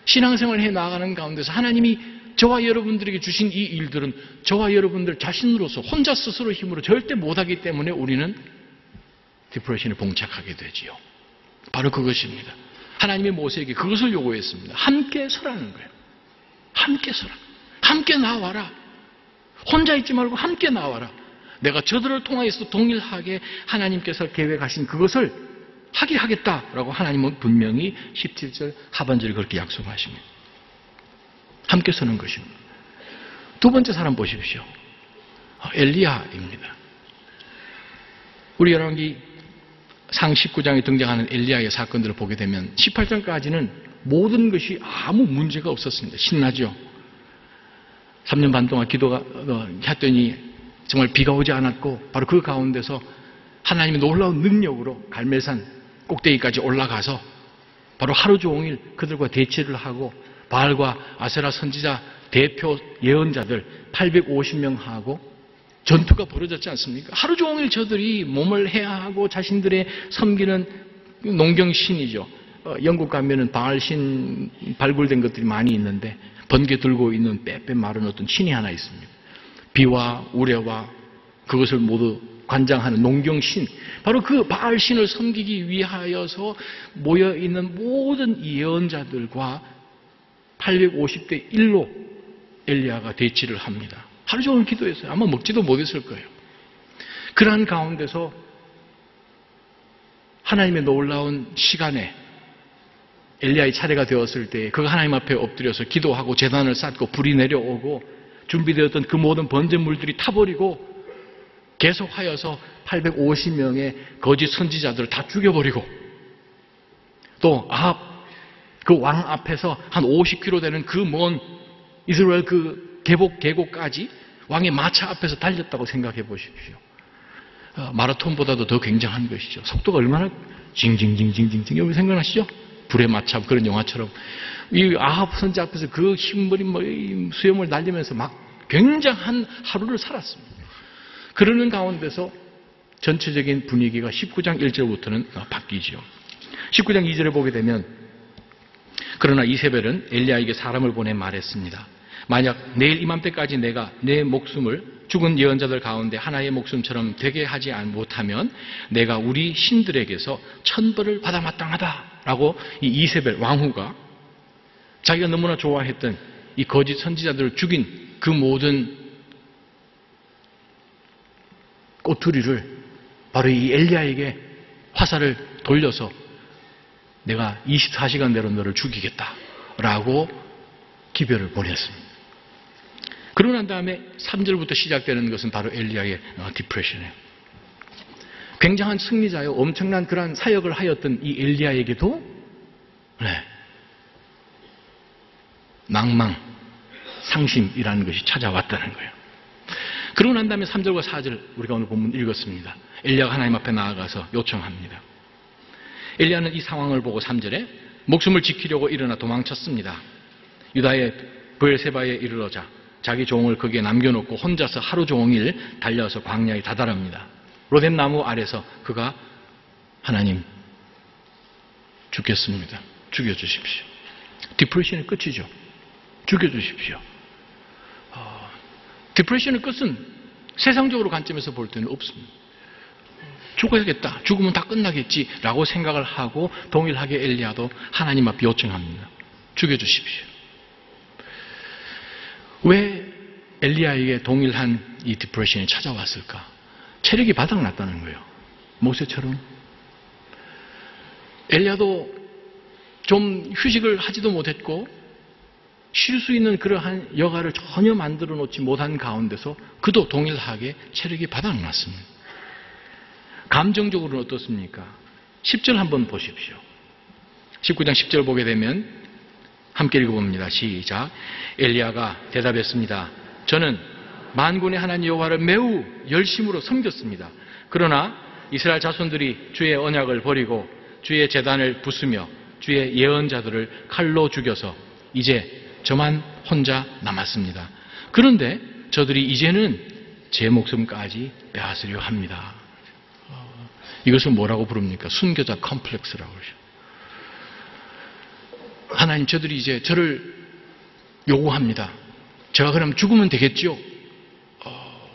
신앙생활을 0.07 0.61
해 0.61 0.71
나가는 0.73 1.14
가운데서 1.14 1.52
하나님이 1.52 2.00
저와 2.40 2.64
여러분들에게 2.64 3.20
주신 3.20 3.52
이 3.52 3.56
일들은 3.64 4.14
저와 4.44 4.73
여러분들 4.73 5.18
자신으로서 5.18 5.82
혼자 5.82 6.14
스스로 6.14 6.50
힘으로 6.52 6.80
절대 6.80 7.14
못하기 7.14 7.61
때문에 7.61 7.90
우리는 7.90 8.35
디프레션에 9.50 9.92
봉착하게 9.92 10.56
되지요. 10.56 10.97
바로 11.70 11.90
그것입니다. 11.90 12.54
하나님의 12.99 13.32
모세에게 13.32 13.75
그것을 13.75 14.14
요구했습니다. 14.14 14.75
함께 14.75 15.28
서라는 15.28 15.70
거예요. 15.75 15.88
함께 16.73 17.12
서라. 17.12 17.30
함께 17.82 18.16
나와라. 18.16 18.73
혼자 19.70 19.94
있지 19.97 20.14
말고 20.14 20.35
함께 20.35 20.70
나와라. 20.70 21.12
내가 21.61 21.82
저들을 21.82 22.25
통하여서 22.25 22.70
동일하게 22.70 23.40
하나님께서 23.66 24.32
계획하신 24.32 24.87
그것을 24.87 25.30
하게 25.92 26.16
하겠다라고 26.16 26.90
하나님은 26.90 27.38
분명히 27.38 27.94
17절 28.14 28.73
하반절에 28.92 29.35
그렇게 29.35 29.59
약속하십니다. 29.59 30.39
함께 31.70 31.92
서는 31.92 32.18
것입니다. 32.18 32.52
두 33.60 33.70
번째 33.70 33.92
사람 33.92 34.16
보십시오. 34.16 34.60
엘리야입니다. 35.72 36.74
우리 38.58 38.72
여러분이 38.72 39.16
상 40.10 40.34
19장에 40.34 40.84
등장하는 40.84 41.28
엘리야의 41.30 41.70
사건들을 41.70 42.16
보게 42.16 42.34
되면 42.34 42.74
18장까지는 42.74 43.70
모든 44.02 44.50
것이 44.50 44.80
아무 44.82 45.24
문제가 45.24 45.70
없었습니다. 45.70 46.18
신나죠? 46.18 46.74
3년 48.24 48.50
반 48.50 48.66
동안 48.66 48.88
기도가 48.88 49.16
어, 49.18 49.68
했더니 49.86 50.34
정말 50.88 51.12
비가 51.12 51.32
오지 51.32 51.52
않았고 51.52 52.10
바로 52.10 52.26
그 52.26 52.40
가운데서 52.42 53.00
하나님의 53.62 54.00
놀라운 54.00 54.40
능력으로 54.40 55.00
갈멜산 55.08 55.64
꼭대기까지 56.08 56.58
올라가서 56.60 57.20
바로 57.96 58.12
하루 58.12 58.38
종일 58.38 58.80
그들과 58.96 59.28
대치를 59.28 59.76
하고 59.76 60.12
바알과 60.50 60.99
아세라 61.19 61.50
선지자 61.50 62.02
대표 62.30 62.78
예언자들 63.02 63.64
850명하고 63.92 65.19
전투가 65.85 66.26
벌어졌지 66.26 66.69
않습니까? 66.71 67.09
하루 67.12 67.37
종일 67.37 67.71
저들이 67.71 68.25
몸을 68.25 68.69
해하고 68.69 69.28
자신들의 69.28 69.87
섬기는 70.11 70.66
농경신이죠. 71.25 72.28
어, 72.64 72.75
영국 72.85 73.09
가면은 73.09 73.50
바알신 73.50 74.50
발굴된 74.76 75.23
것들이 75.23 75.47
많이 75.47 75.73
있는데 75.73 76.16
번개 76.49 76.78
들고 76.78 77.12
있는 77.12 77.42
빼빼 77.45 77.75
마른 77.75 78.07
어떤 78.07 78.26
신이 78.26 78.50
하나 78.50 78.71
있습니다. 78.71 79.07
비와 79.73 80.26
우레와 80.33 80.90
그것을 81.47 81.78
모두 81.78 82.21
관장하는 82.47 83.00
농경신 83.00 83.66
바로 84.02 84.21
그 84.21 84.42
바알신을 84.45 85.07
섬기기 85.07 85.69
위하여서 85.69 86.57
모여 86.95 87.37
있는 87.37 87.75
모든 87.76 88.45
예언자들과 88.45 89.62
850대 90.70 91.50
1로 91.52 91.88
엘리야가 92.66 93.16
대치를 93.16 93.56
합니다. 93.56 94.04
하루 94.24 94.42
종일 94.42 94.64
기도했어요. 94.64 95.10
아마 95.10 95.26
먹지도 95.26 95.62
못했을 95.62 96.02
거예요. 96.04 96.26
그러한 97.34 97.66
가운데서 97.66 98.32
하나님의 100.42 100.82
놀라운 100.82 101.50
시간에 101.54 102.14
엘리야의 103.42 103.72
차례가 103.72 104.04
되었을 104.04 104.50
때 104.50 104.70
그가 104.70 104.90
하나님 104.90 105.14
앞에 105.14 105.34
엎드려서 105.34 105.84
기도하고 105.84 106.36
재단을 106.36 106.74
쌓고 106.74 107.06
불이 107.06 107.34
내려오고 107.36 108.02
준비되었던 108.48 109.04
그 109.04 109.16
모든 109.16 109.48
번제물들이 109.48 110.16
타버리고 110.16 110.88
계속하여서 111.78 112.58
850명의 112.84 113.94
거짓 114.20 114.48
선지자들을 114.48 115.08
다 115.08 115.26
죽여버리고 115.26 115.84
또 117.40 117.66
아합 117.70 118.09
그 118.84 118.94
왕 118.94 119.18
앞에서 119.28 119.76
한 119.90 120.04
50km 120.04 120.60
되는 120.60 120.84
그 120.84 121.00
먼 121.04 121.40
이스라엘 122.06 122.44
그 122.44 123.00
계곡 123.04 123.40
계곡까지 123.40 124.10
왕의 124.49 124.70
마차 124.72 125.10
앞에서 125.10 125.37
달렸다고 125.37 125.87
생각해 125.87 126.25
보십시오. 126.25 126.75
어, 127.76 127.92
마라톤보다도 127.94 128.66
더 128.66 128.80
굉장한 128.80 129.28
것이죠. 129.28 129.62
속도가 129.64 129.99
얼마나 129.99 130.28
징징징징징징 130.75 131.76
여러분 131.76 131.94
생각나시죠? 131.94 132.46
불의 132.88 133.06
마차 133.06 133.40
그런 133.40 133.64
영화처럼 133.64 134.10
이 134.72 134.96
아합 134.99 135.34
선지 135.37 135.60
앞에서 135.60 135.88
그 135.90 136.14
흰머리 136.14 136.64
뭐 136.64 136.82
수염을 137.32 137.68
날리면서 137.68 138.14
막 138.14 138.34
굉장한 138.69 139.47
하루를 139.64 139.99
살았습니다. 139.99 140.50
그러는 141.34 141.69
가운데서 141.69 142.30
전체적인 143.00 143.66
분위기가 143.66 144.10
19장 144.10 144.60
1절부터는 144.60 145.26
바뀌지요. 145.49 146.00
19장 146.73 147.04
2절에 147.08 147.32
보게 147.32 147.50
되면 147.50 147.84
그러나 149.21 149.45
이세벨은 149.45 150.09
엘리야에게 150.11 150.54
사람을 150.54 150.95
보내 150.95 151.13
말했습니다. 151.13 151.87
만약 152.26 152.56
내일 152.75 153.02
이맘때까지 153.02 153.59
내가 153.59 153.93
내 154.00 154.25
목숨을 154.25 154.83
죽은 155.09 155.39
예언자들 155.39 155.80
가운데 155.80 156.17
하나의 156.17 156.50
목숨처럼 156.52 157.17
되게 157.17 157.45
하지 157.45 157.71
못하면 157.85 158.50
내가 158.89 159.19
우리 159.19 159.52
신들에게서 159.52 160.41
천벌을 160.63 161.21
받아 161.21 161.43
마땅하다라고 161.43 162.59
이 162.80 162.87
이세벨 162.87 163.37
왕후가 163.41 163.95
자기가 165.02 165.28
너무나 165.28 165.56
좋아했던 165.56 166.17
이 166.56 166.65
거짓 166.65 166.99
선지자들을 166.99 167.56
죽인 167.56 168.17
그 168.21 168.30
모든 168.30 168.97
꼬투리를 172.02 172.78
바로 173.33 173.50
이 173.50 173.71
엘리야에게 173.71 174.39
화살을 174.95 175.37
돌려서 175.63 176.11
내가 177.25 177.59
24시간 177.67 178.33
내로 178.33 178.50
너를 178.50 178.75
죽이겠다 178.75 179.35
라고 179.78 180.28
기별을 181.13 181.50
보냈습니다. 181.50 182.11
그러고 183.35 183.54
난 183.54 183.67
다음에 183.67 184.00
3절부터 184.19 184.75
시작되는 184.75 185.30
것은 185.30 185.50
바로 185.50 185.71
엘리야의 185.73 186.21
어, 186.39 186.50
디프레션이에요. 186.54 187.13
굉장한 188.61 188.99
승리자요. 188.99 189.52
엄청난 189.52 190.06
그러한 190.06 190.35
사역을 190.35 190.73
하였던 190.73 191.21
이 191.23 191.41
엘리야에게도 191.41 192.30
네, 193.21 193.43
낭망, 195.87 196.37
상심이라는 197.23 198.04
것이 198.04 198.25
찾아왔다는 198.25 198.93
거예요. 198.93 199.11
그러고 200.15 200.35
난 200.35 200.49
다음에 200.49 200.67
3절과 200.67 201.02
4절 201.02 201.41
우리가 201.56 201.75
오늘 201.75 201.87
본문 201.87 202.15
읽었습니다. 202.15 202.76
엘리야가 203.04 203.33
하나님 203.33 203.54
앞에 203.56 203.73
나아가서 203.73 204.28
요청합니다. 204.35 205.00
엘리야는 206.21 206.54
이 206.54 206.61
상황을 206.61 207.00
보고 207.00 207.19
3절에 207.19 207.67
목숨을 208.04 208.43
지키려고 208.43 208.91
일어나 208.91 209.17
도망쳤습니다. 209.17 209.97
유다의 210.76 211.15
부엘세바에 211.59 212.09
이르러자 212.17 212.67
자기 213.00 213.25
종을 213.25 213.56
거기에 213.56 213.80
남겨놓고 213.80 214.37
혼자서 214.37 214.80
하루 214.80 215.06
종일 215.06 215.59
달려서 215.80 216.23
광야에 216.23 216.61
다다릅니다. 216.61 217.26
로덴 217.71 217.97
나무 217.97 218.21
아래서 218.21 218.63
그가 218.85 219.15
하나님 220.02 220.45
죽겠습니다. 222.11 222.78
죽여주십시오. 223.11 223.85
depression의 224.58 225.06
끝이죠. 225.06 225.49
죽여주십시오. 226.26 227.00
어, 228.13 228.50
depression의 229.14 229.62
끝은 229.63 229.97
세상적으로 230.56 231.09
관점에서 231.09 231.52
볼 231.52 231.69
때는 231.69 231.89
없습니다. 231.89 232.39
죽어야겠다. 233.60 234.20
죽으면 234.25 234.54
다 234.54 234.62
끝나겠지라고 234.62 235.66
생각을 235.66 236.02
하고 236.02 236.50
동일하게 236.70 237.23
엘리야도 237.23 237.70
하나님 237.92 238.26
앞에 238.28 238.46
요청합니다. 238.46 239.08
죽여주십시오. 239.54 240.26
왜 242.64 243.04
엘리야에게 243.60 244.23
동일한 244.23 244.99
이 245.04 245.16
depression이 245.16 245.66
찾아왔을까? 245.66 246.46
체력이 247.02 247.34
바닥났다는 247.34 248.00
거예요. 248.00 248.18
모세처럼. 248.78 249.38
엘리야도 251.50 252.20
좀 253.02 253.52
휴식을 253.54 253.99
하지도 253.99 254.30
못했고 254.30 254.88
쉴 255.92 256.20
수 256.20 256.32
있는 256.32 256.58
그러한 256.58 257.18
여가를 257.18 257.52
전혀 257.52 257.94
만들어 257.94 258.36
놓지 258.36 258.60
못한 258.60 258.96
가운데서 258.96 259.56
그도 259.82 260.08
동일하게 260.08 260.76
체력이 260.92 261.26
바닥났습니다. 261.26 262.20
감정적으로는 263.50 264.25
어떻습니까? 264.25 264.86
10절 265.43 265.75
한번 265.75 266.06
보십시오. 266.06 266.56
19장 267.63 267.93
10절 267.93 268.25
보게 268.25 268.45
되면 268.45 268.86
함께 269.75 269.99
읽어봅니다. 269.99 270.49
시작. 270.49 271.10
엘리야가 271.58 272.28
대답했습니다. 272.30 273.10
저는 273.47 273.78
만군의 274.34 274.78
하나님 274.78 275.08
여호와를 275.08 275.39
매우 275.39 275.84
열심으로 276.08 276.60
섬겼습니다. 276.60 277.28
그러나 277.69 278.17
이스라엘 278.52 278.80
자손들이 278.80 279.50
주의 279.52 279.75
언약을 279.75 280.23
버리고 280.23 280.69
주의 281.02 281.28
재단을 281.28 281.82
부수며 281.82 282.28
주의 282.60 282.97
예언자들을 282.97 283.86
칼로 283.89 284.28
죽여서 284.28 284.76
이제 285.15 285.69
저만 285.82 286.23
혼자 286.49 286.86
남았습니다. 287.00 287.69
그런데 288.13 288.60
저들이 288.91 289.25
이제는 289.25 289.80
제 290.30 290.49
목숨까지 290.49 291.32
빼앗으려 291.52 291.99
합니다. 291.99 292.59
어, 294.00 294.02
이것을 294.04 294.32
뭐라고 294.32 294.67
부릅니까? 294.67 295.08
순교자 295.08 295.56
컴플렉스라고 295.56 296.32
그러죠. 296.32 296.52
하나님 298.91 299.26
저들이 299.26 299.56
이제 299.56 299.82
저를 299.82 300.34
요구합니다. 301.28 301.93
제가 302.52 302.73
그럼 302.73 302.95
죽으면 302.97 303.28
되겠죠? 303.28 303.78
어... 304.65 305.10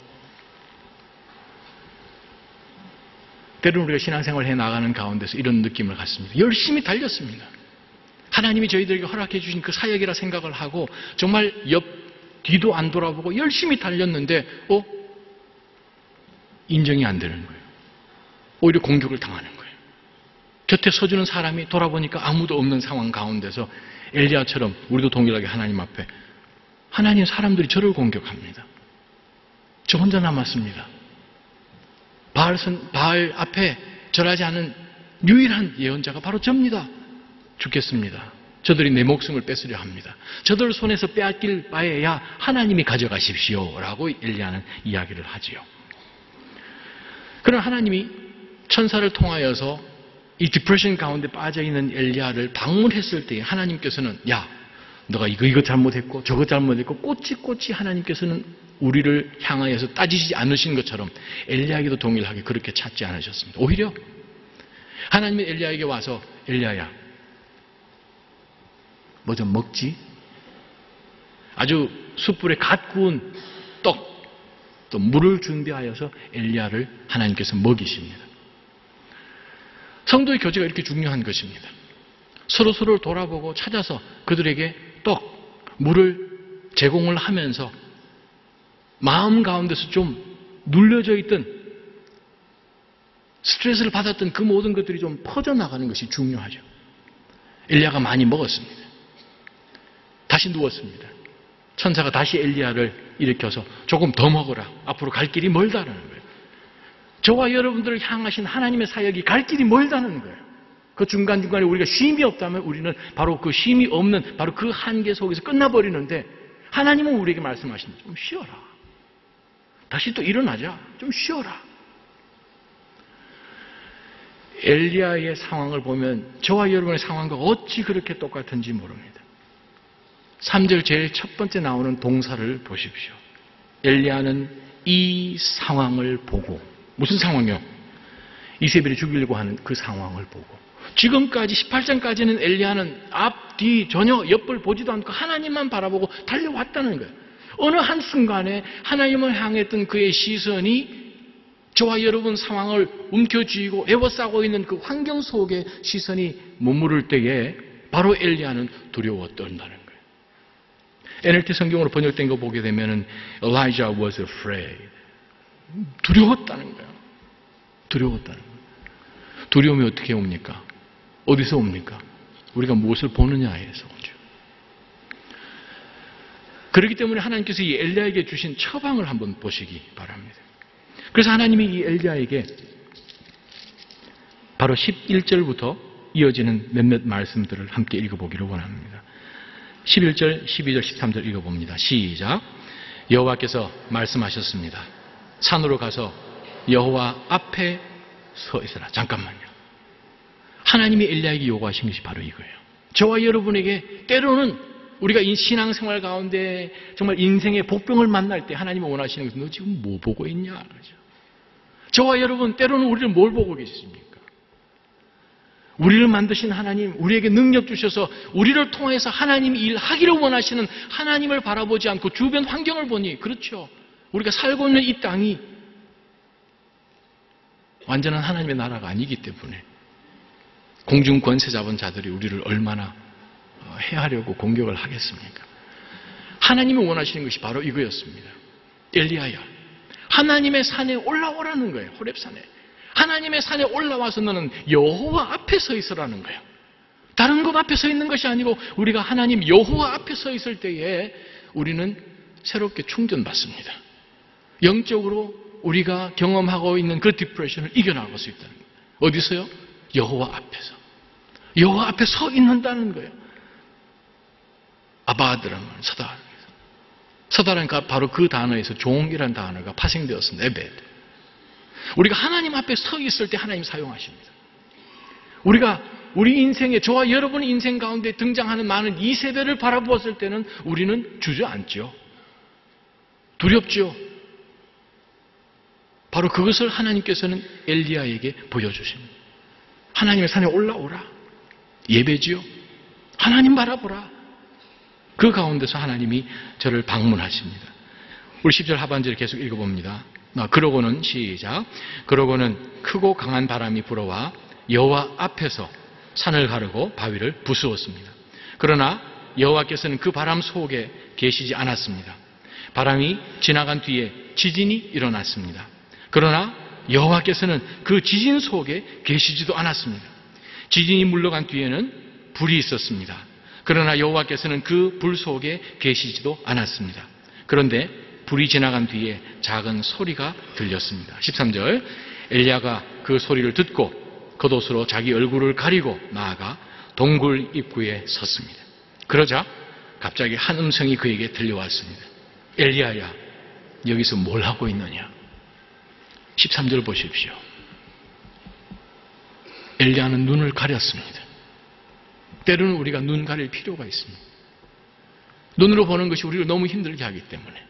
때로는 3.62 3.86
우리가 3.86 4.00
신앙생활을 4.00 4.50
해 4.50 4.56
나가는 4.56 4.94
가운데서 4.94 5.38
이런 5.38 5.62
느낌을 5.62 5.96
갖습니다. 5.96 6.38
열심히 6.38 6.84
달렸습니다. 6.84 7.46
하나님이 8.32 8.68
저희들에게 8.68 9.06
허락해 9.06 9.40
주신 9.40 9.62
그 9.62 9.72
사역이라 9.72 10.14
생각을 10.14 10.52
하고 10.52 10.88
정말 11.16 11.54
옆 11.72 11.84
뒤도 12.44 12.76
안 12.76 12.92
돌아보고 12.92 13.36
열심히 13.38 13.80
달렸는데 13.80 14.46
어 14.70 14.84
인정이 16.68 17.06
안 17.06 17.18
되는 17.18 17.46
거예요. 17.46 17.55
오히려 18.62 18.80
공격을 18.82 19.20
당하는 19.20 19.56
거예요. 19.56 19.76
곁에 20.68 20.90
서주는 20.92 21.26
사람이 21.26 21.70
돌아보니까 21.70 22.28
아무도 22.28 22.58
없는 22.58 22.80
상황 22.80 23.12
가운데서 23.12 23.70
엘리야처럼 24.14 24.76
우리도 24.90 25.10
동일하게 25.10 25.46
하나님 25.46 25.80
앞에 25.80 26.06
하나님 26.90 27.26
사람들이 27.26 27.68
저를 27.68 27.94
공격합니다. 27.94 28.66
저 29.86 29.98
혼자 29.98 30.20
남았습니다. 30.20 30.88
바알, 32.34 32.58
선, 32.58 32.92
바알 32.92 33.34
앞에 33.36 33.78
절하지 34.12 34.44
않은 34.44 34.74
유일한 35.28 35.76
예언자가 35.78 36.20
바로 36.20 36.40
접니다. 36.40 36.88
죽겠습니다. 37.58 38.32
저들이 38.64 38.90
내 38.90 39.04
목숨을 39.04 39.42
뺏으려 39.42 39.78
합니다. 39.78 40.16
저들 40.44 40.74
손에서 40.74 41.08
빼앗길 41.08 41.70
바에야 41.70 42.22
하나님이 42.40 42.84
가져가십시오. 42.84 43.80
라고 43.80 44.10
엘리야는 44.10 44.64
이야기를 44.86 45.24
하지요. 45.24 45.62
그러나 47.44 47.64
하나님이 47.64 48.25
천사를 48.68 49.08
통하여서 49.10 49.80
이 50.40 50.50
디프레션 50.50 50.98
가운데 50.98 51.28
빠져있는 51.28 51.92
엘리야를 51.96 52.54
방문했을 52.54 53.26
때 53.26 53.40
하나님께서는 53.42 54.20
야 54.30 54.48
너가 55.08 55.28
이거 55.28 55.46
이거 55.46 55.62
잘못했고 55.62 56.24
저거 56.24 56.46
잘못했고 56.46 56.98
꼬치꼬치 56.98 57.72
하나님께서는 57.74 58.44
우리를 58.80 59.32
향하여서 59.42 59.94
따지지 59.94 60.36
않으신 60.36 60.76
것처럼 60.76 61.10
엘리야에게도 61.48 61.96
동일하게 61.98 62.42
그렇게 62.42 62.74
찾지 62.74 63.06
않으셨습니다. 63.06 63.60
오히려 63.62 63.94
하나님이 65.10 65.44
엘리야에게 65.44 65.84
와서 65.84 66.22
엘리야야 66.48 66.90
뭐 69.24 69.36
좀 69.36 69.52
먹지? 69.54 69.96
아주 71.56 71.90
숯불에 72.18 72.56
갓 72.56 72.90
구운 72.90 73.34
떡, 73.82 74.24
또 74.90 75.00
물을 75.00 75.42
준비하여서 75.42 76.12
엘리야를 76.34 76.88
하나님께서 77.08 77.56
먹이십니다. 77.56 78.25
성도의 80.06 80.40
교제가 80.40 80.66
이렇게 80.66 80.84
중요한 80.84 81.24
것입니다. 81.24 81.68
서로 82.48 82.74
서로를 82.74 83.00
돌아보고 83.00 83.54
찾아서 83.54 84.00
그들에게 84.26 84.76
떡, 85.04 85.76
물을 85.78 86.70
제공을 86.76 87.16
하면서 87.16 87.72
마음 89.00 89.44
가운데서 89.44 89.90
좀 89.90 90.24
눌려져 90.66 91.16
있던 91.18 91.46
스트레스를 93.44 93.92
받았던 93.92 94.34
그 94.34 94.42
모든 94.42 94.74
것들이 94.74 95.00
좀 95.00 95.22
퍼져나가는 95.24 95.88
것이 95.88 96.10
중요하죠. 96.10 96.60
엘리야가 97.70 98.00
많이 98.00 98.26
먹었습니다. 98.26 98.76
다시 100.28 100.50
누웠습니다. 100.50 101.08
천사가 101.76 102.12
다시 102.12 102.38
엘리야를 102.38 103.16
일으켜서 103.20 103.64
조금 103.86 104.12
더 104.12 104.30
먹어라. 104.30 104.70
앞으로 104.86 105.12
갈 105.12 105.32
길이 105.32 105.50
멀다는 105.50 105.94
거예요. 105.94 106.15
저와 107.26 107.52
여러분들을 107.52 108.00
향하신 108.00 108.46
하나님의 108.46 108.86
사역이 108.86 109.24
갈 109.24 109.48
길이 109.48 109.64
멀다는 109.64 110.22
거예요. 110.22 110.38
그 110.94 111.08
중간중간에 111.08 111.66
우리가 111.66 111.84
쉼이 111.84 112.24
없다면 112.24 112.62
우리는 112.62 112.94
바로 113.16 113.42
그 113.42 113.52
쉼이 113.52 113.88
없는 113.90 114.38
바로 114.38 114.54
그 114.54 114.70
한계 114.70 115.16
속에서 115.16 115.42
끝나버리는데 115.42 116.24
하나님은 116.70 117.16
우리에게 117.16 117.42
말씀하십니다. 117.42 118.04
좀 118.04 118.14
쉬어라. 118.16 118.48
다시 119.90 120.14
또 120.14 120.22
일어나자. 120.22 120.78
좀 121.00 121.12
쉬어라. 121.12 121.60
엘리야의 124.62 125.36
상황을 125.36 125.82
보면 125.82 126.32
저와 126.42 126.70
여러분의 126.72 127.00
상황과 127.00 127.36
어찌 127.36 127.82
그렇게 127.82 128.20
똑같은지 128.20 128.72
모릅니다. 128.72 129.20
3절 130.42 130.86
제일 130.86 131.12
첫 131.12 131.36
번째 131.38 131.60
나오는 131.60 132.00
동사를 132.00 132.60
보십시오. 132.60 133.14
엘리야는 133.84 134.48
이 134.86 135.38
상황을 135.40 136.18
보고 136.18 136.75
무슨 136.96 137.18
상황이요? 137.18 137.62
이세벨이 138.60 138.96
죽이려고 138.96 139.36
하는 139.36 139.58
그 139.64 139.76
상황을 139.76 140.26
보고 140.26 140.46
지금까지 140.96 141.56
18장까지는 141.56 142.42
엘리야는 142.42 143.02
앞, 143.12 143.58
뒤 143.58 143.88
전혀 143.90 144.24
옆을 144.30 144.62
보지도 144.62 144.92
않고 144.92 145.12
하나님만 145.12 145.70
바라보고 145.70 146.10
달려왔다는 146.26 146.98
거예요. 146.98 147.12
어느 147.58 147.78
한순간에 147.78 148.64
하나님을 148.84 149.34
향했던 149.34 149.88
그의 149.88 150.12
시선이 150.12 151.06
저와 151.74 152.02
여러분 152.04 152.36
상황을 152.36 152.88
움켜쥐고 153.12 153.88
애워싸고 153.90 154.44
있는 154.44 154.66
그 154.66 154.78
환경 154.78 155.22
속에 155.22 155.66
시선이 155.82 156.36
머무를 156.58 157.08
때에 157.08 157.56
바로 157.92 158.16
엘리야는 158.16 158.70
두려워 158.92 159.28
떨다는 159.28 159.58
거예요. 159.58 160.00
NLT 161.24 161.54
성경으로 161.54 161.90
번역된 161.90 162.28
거 162.28 162.36
보게 162.36 162.62
되면은 162.62 163.06
Elijah 163.44 164.02
was 164.02 164.22
afraid. 164.22 164.95
두려웠다는 166.04 166.74
거예요. 166.74 166.94
두려웠다는 167.90 168.40
거예요. 168.40 168.56
두려움이 169.50 169.86
어떻게 169.86 170.14
옵니까? 170.14 170.64
어디서 171.26 171.58
옵니까? 171.58 172.00
우리가 172.54 172.76
무엇을 172.76 173.10
보느냐에서 173.10 173.86
오죠. 173.86 174.14
그렇기 176.72 176.96
때문에 176.96 177.22
하나님께서 177.22 177.64
이 177.64 177.76
엘리야에게 177.76 178.26
주신 178.26 178.58
처방을 178.58 179.08
한번 179.10 179.36
보시기 179.40 179.82
바랍니다. 179.96 180.36
그래서 181.14 181.32
하나님이 181.32 181.66
이 181.66 181.84
엘리야에게 181.84 182.46
바로 184.58 184.76
11절부터 184.76 185.78
이어지는 186.14 186.70
몇몇 186.72 187.06
말씀들을 187.06 187.68
함께 187.68 187.98
읽어보기를 187.98 188.48
원합니다. 188.48 189.04
11절, 189.86 190.46
12절, 190.46 190.82
13절 190.82 191.26
읽어봅니다. 191.26 191.78
시작. 191.78 192.42
여호와께서 193.12 193.72
말씀하셨습니다. 193.90 194.82
산으로 195.40 195.78
가서 195.78 196.14
여호와 196.70 197.26
앞에 197.30 197.80
서 198.34 198.64
있어라. 198.64 198.88
잠깐만요. 198.88 199.46
하나님이 200.64 201.06
엘리야에게 201.06 201.48
요구하신 201.48 201.90
것이 201.90 202.02
바로 202.02 202.22
이거예요. 202.22 202.54
저와 202.94 203.24
여러분에게 203.24 204.06
때로는 204.08 204.58
우리가 205.00 205.22
신앙생활 205.36 206.02
가운데 206.02 206.74
정말 206.98 207.20
인생의 207.20 207.64
복병을 207.64 208.08
만날 208.08 208.48
때 208.48 208.56
하나님이 208.56 208.86
원하시는 208.90 209.28
것은 209.28 209.42
너 209.42 209.50
지금 209.50 209.82
뭐 209.82 210.00
보고 210.00 210.26
있냐? 210.28 210.54
그러죠. 210.54 210.96
저와 211.92 212.20
여러분 212.20 212.56
때로는 212.56 212.88
우리를 212.88 213.10
뭘 213.10 213.32
보고 213.32 213.56
계십니까? 213.56 214.06
우리를 215.78 216.08
만드신 216.08 216.52
하나님, 216.52 216.94
우리에게 216.98 217.30
능력 217.30 217.68
주셔서 217.68 218.10
우리를 218.34 218.72
통해서 218.72 219.10
하나님이 219.10 219.60
일하기를 219.60 220.14
원하시는 220.14 220.66
하나님을 220.90 221.42
바라보지 221.42 221.90
않고 221.90 222.12
주변 222.12 222.46
환경을 222.46 222.88
보니 222.88 223.20
그렇죠. 223.20 223.70
우리가 224.12 224.32
살고 224.32 224.68
있는 224.68 224.84
이 224.84 225.00
땅이 225.00 225.40
완전한 227.88 228.24
하나님의 228.24 228.56
나라가 228.56 228.88
아니기 228.88 229.18
때문에 229.18 229.64
공중 230.86 231.20
권세 231.20 231.50
잡은 231.50 231.78
자들이 231.78 232.10
우리를 232.10 232.42
얼마나 232.46 232.94
해하려고 233.80 234.36
공격을 234.36 234.76
하겠습니까? 234.76 235.44
하나님이 236.40 236.86
원하시는 236.86 237.24
것이 237.26 237.40
바로 237.40 237.64
이거였습니다. 237.64 238.30
엘리야야, 238.94 239.40
하나님의 240.10 240.64
산에 240.64 240.96
올라오라는 240.96 241.72
거예요. 241.72 241.92
호랩산에. 242.00 242.38
하나님의 242.94 243.42
산에 243.42 243.64
올라와서 243.64 244.22
너는 244.22 244.50
여호와 244.70 245.34
앞에 245.34 245.60
서 245.60 245.76
있으라는 245.76 246.24
거예요. 246.24 246.40
다른 247.16 247.44
곳 247.44 247.56
앞에 247.56 247.76
서 247.76 247.90
있는 247.90 248.08
것이 248.08 248.28
아니고 248.28 248.58
우리가 248.78 249.02
하나님 249.02 249.46
여호와 249.46 249.96
앞에 249.96 250.16
서 250.16 250.32
있을 250.32 250.60
때에 250.60 251.14
우리는 251.54 251.98
새롭게 252.44 252.84
충전받습니다. 252.84 253.74
영적으로 254.64 255.34
우리가 255.64 256.12
경험하고 256.16 256.78
있는 256.78 257.00
그 257.00 257.16
depression을 257.16 257.72
이겨나갈 257.74 258.18
수 258.18 258.30
있다는 258.30 258.50
거예요. 258.50 258.66
어디서요? 259.00 259.48
여호와 259.96 260.36
앞에서. 260.36 260.76
여호와 261.58 261.88
앞에 261.90 262.06
서 262.06 262.30
있는다는 262.32 262.94
거예요. 262.94 263.12
아바드란 265.06 265.60
말, 265.60 265.76
서다. 265.82 266.18
서다라니까 267.30 267.88
바로 267.88 268.10
그 268.10 268.30
단어에서 268.30 268.76
종이라는 268.76 269.34
단어가 269.34 269.74
파생되었습니다. 269.74 270.46
에베드. 270.46 270.84
우리가 271.98 272.16
하나님 272.16 272.56
앞에 272.56 272.76
서 272.76 273.00
있을 273.00 273.30
때 273.30 273.38
하나님 273.38 273.64
사용하십니다. 273.64 274.32
우리가 275.44 275.82
우리 276.16 276.40
인생에 276.42 276.80
저와 276.80 277.10
여러분의 277.10 277.50
인생 277.50 277.78
가운데 277.78 278.14
등장하는 278.14 278.66
많은 278.66 279.00
이세배를 279.00 279.58
바라보았을 279.58 280.18
때는 280.18 280.46
우리는 280.64 281.20
주저앉죠. 281.20 281.94
두렵죠. 283.38 283.96
바로 286.16 286.30
그것을 286.30 286.70
하나님께서는 286.70 287.44
엘리야에게 287.68 288.36
보여주십니다. 288.50 289.12
하나님의 289.96 290.30
산에 290.30 290.46
올라오라. 290.46 291.04
예배지요. 291.90 292.42
하나님 293.18 293.54
바라보라. 293.54 294.10
그 295.18 295.34
가운데서 295.34 295.78
하나님이 295.78 296.26
저를 296.58 296.84
방문하십니다. 296.84 297.68
우리 298.44 298.54
10절 298.54 298.76
하반절을 298.76 299.18
계속 299.18 299.42
읽어봅니다. 299.42 300.06
그러고는 300.52 301.04
시작. 301.04 301.66
그러고는 302.06 302.82
크고 302.82 303.16
강한 303.16 303.46
바람이 303.46 303.82
불어와 303.82 304.32
여호와 304.70 305.16
앞에서 305.18 305.70
산을 306.14 306.48
가르고 306.48 306.94
바위를 306.96 307.44
부수었습니다. 307.44 308.10
그러나 308.58 309.02
여호와께서는 309.38 309.98
그 309.98 310.12
바람 310.12 310.40
속에 310.40 310.90
계시지 311.18 311.56
않았습니다. 311.56 312.16
바람이 312.74 313.20
지나간 313.42 313.82
뒤에 313.82 314.14
지진이 314.36 314.92
일어났습니다. 314.94 315.75
그러나 316.12 316.54
여호와께서는 316.90 317.62
그 317.84 318.02
지진 318.02 318.40
속에 318.40 319.02
계시지도 319.04 319.56
않았습니다. 319.56 320.04
지진이 320.70 321.06
물러간 321.06 321.48
뒤에는 321.48 321.92
불이 322.34 322.58
있었습니다. 322.60 323.16
그러나 323.64 323.98
여호와께서는 323.98 324.62
그 324.62 325.00
불 325.00 325.18
속에 325.18 325.62
계시지도 325.80 326.40
않았습니다. 326.46 327.08
그런데 327.48 327.90
불이 328.26 328.48
지나간 328.50 328.88
뒤에 328.88 329.22
작은 329.42 329.82
소리가 329.82 330.34
들렸습니다. 330.56 331.16
13절 331.20 331.84
엘리야가 332.32 332.84
그 333.04 333.20
소리를 333.20 333.54
듣고 333.54 333.94
겉옷으로 334.38 334.88
자기 334.88 335.14
얼굴을 335.14 335.56
가리고 335.56 336.00
나아가 336.12 336.58
동굴 336.96 337.50
입구에 337.54 338.04
섰습니다. 338.08 338.56
그러자 339.08 339.46
갑자기 340.00 340.36
한 340.36 340.58
음성이 340.60 340.96
그에게 340.96 341.32
들려왔습니다. 341.32 342.02
엘리야야, 342.58 343.14
여기서 343.88 344.16
뭘 344.18 344.42
하고 344.44 344.68
있느냐? 344.70 345.10
13절 346.36 346.86
보십시오. 346.86 347.34
엘리야는 349.80 350.26
눈을 350.26 350.52
가렸습니다. 350.52 351.22
때로는 352.46 352.76
우리가 352.76 353.02
눈 353.02 353.26
가릴 353.26 353.50
필요가 353.50 353.86
있습니다. 353.86 354.22
눈으로 355.58 355.86
보는 355.86 356.10
것이 356.10 356.26
우리를 356.28 356.46
너무 356.48 356.68
힘들게 356.68 357.04
하기 357.04 357.22
때문에. 357.22 357.66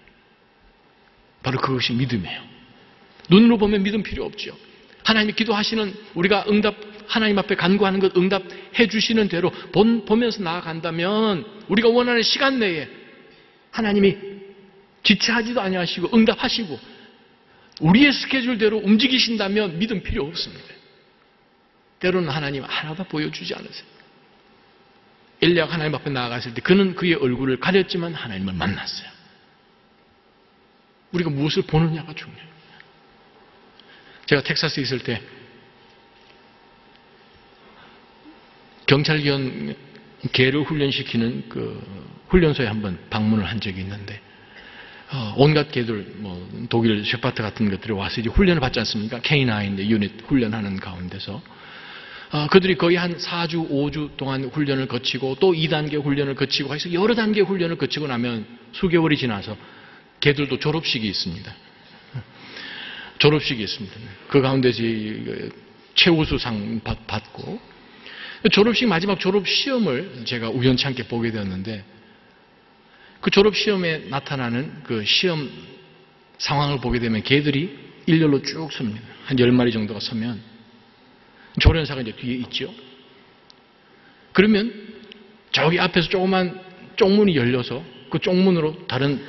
바로 1.43 1.60
그것이 1.60 1.93
믿음이에요. 1.93 2.41
눈으로 3.30 3.58
보면 3.58 3.84
믿음 3.84 4.04
필요 4.04 4.25
없죠. 4.25 4.58
하나님이 5.04 5.34
기도하시는 5.34 5.93
우리가 6.15 6.45
응답 6.49 6.75
하나님 7.08 7.38
앞에 7.38 7.56
간구하는 7.56 7.99
것 7.99 8.17
응답해 8.17 8.88
주시는 8.89 9.28
대로 9.28 9.51
본, 9.71 10.06
보면서 10.06 10.41
나아간다면 10.41 11.45
우리가 11.67 11.89
원하는 11.89 12.23
시간 12.23 12.60
내에 12.60 12.89
하나님이 13.69 14.17
지체하지도 15.04 15.62
아니하시고 15.62 16.10
응답하시고 16.17 16.80
우리의 17.81 18.13
스케줄대로 18.13 18.77
움직이신다면 18.77 19.79
믿음 19.79 20.01
필요 20.01 20.25
없습니다. 20.25 20.73
때로는 21.99 22.29
하나님 22.29 22.63
하나도 22.63 23.05
보여주지 23.05 23.53
않으세요. 23.53 23.85
엘리야가 25.41 25.73
하나님 25.73 25.95
앞에 25.95 26.09
나아갔을 26.09 26.53
때 26.53 26.61
그는 26.61 26.95
그의 26.95 27.15
얼굴을 27.15 27.59
가렸지만 27.59 28.13
하나님을 28.13 28.53
만났어요. 28.53 29.09
우리가 31.11 31.29
무엇을 31.29 31.63
보느냐가 31.63 32.13
중요해요. 32.13 32.55
제가 34.27 34.43
텍사스에 34.43 34.81
있을 34.83 34.99
때 34.99 35.21
경찰견 38.88 39.75
개를 40.31 40.63
훈련시키는 40.63 41.49
그 41.49 42.15
훈련소에 42.29 42.67
한번 42.67 42.97
방문을 43.09 43.45
한 43.45 43.59
적이 43.59 43.81
있는데 43.81 44.15
어, 44.15 44.24
온갖 45.37 45.71
개들 45.71 46.13
뭐 46.17 46.49
독일 46.69 47.05
셰파트 47.05 47.41
같은 47.41 47.69
것들이 47.69 47.93
와서 47.93 48.21
이제 48.21 48.29
훈련을 48.29 48.59
받지 48.59 48.79
않습니까? 48.79 49.19
K9 49.19 49.79
유닛 49.79 50.11
훈련하는 50.27 50.77
가운데서 50.77 51.41
어, 52.31 52.47
그들이 52.47 52.75
거의 52.75 52.97
한 52.97 53.15
4주, 53.15 53.69
5주 53.69 54.17
동안 54.17 54.43
훈련을 54.45 54.87
거치고 54.87 55.37
또 55.39 55.53
2단계 55.53 56.03
훈련을 56.03 56.35
거치고 56.35 56.73
해서 56.73 56.91
여러 56.91 57.13
단계 57.13 57.41
훈련을 57.41 57.77
거치고 57.77 58.07
나면 58.07 58.45
수개월이 58.73 59.15
지나서 59.15 59.55
개들도 60.19 60.59
졸업식이 60.59 61.07
있습니다. 61.07 61.53
졸업식이 63.19 63.63
있습니다. 63.63 63.95
그 64.27 64.41
가운데서 64.41 64.81
최우수상 65.93 66.81
받고 66.83 67.59
졸업식 68.51 68.87
마지막 68.87 69.19
졸업 69.19 69.47
시험을 69.47 70.23
제가 70.25 70.49
우연찮게 70.49 71.03
보게 71.03 71.31
되었는데 71.31 71.85
그 73.25 73.31
졸업 73.31 73.55
시험에 73.55 74.03
나타나는 74.09 74.83
그 74.83 75.03
시험 75.03 75.49
상황을 76.38 76.77
보게 76.79 76.99
되면 76.99 77.23
개들이 77.23 77.75
일렬로 78.05 78.43
쭉 78.43 78.71
섭니다. 78.71 79.01
한 79.25 79.35
10마리 79.35 79.73
정도가 79.73 79.99
서면 79.99 80.39
조련사가 81.59 82.01
이제 82.01 82.11
뒤에 82.11 82.35
있죠. 82.35 82.71
그러면 84.31 84.71
저기 85.51 85.79
앞에서 85.79 86.07
조그만 86.07 86.61
쪽문이 86.97 87.35
열려서 87.35 87.83
그 88.11 88.19
쪽문으로 88.19 88.85
다른 88.85 89.25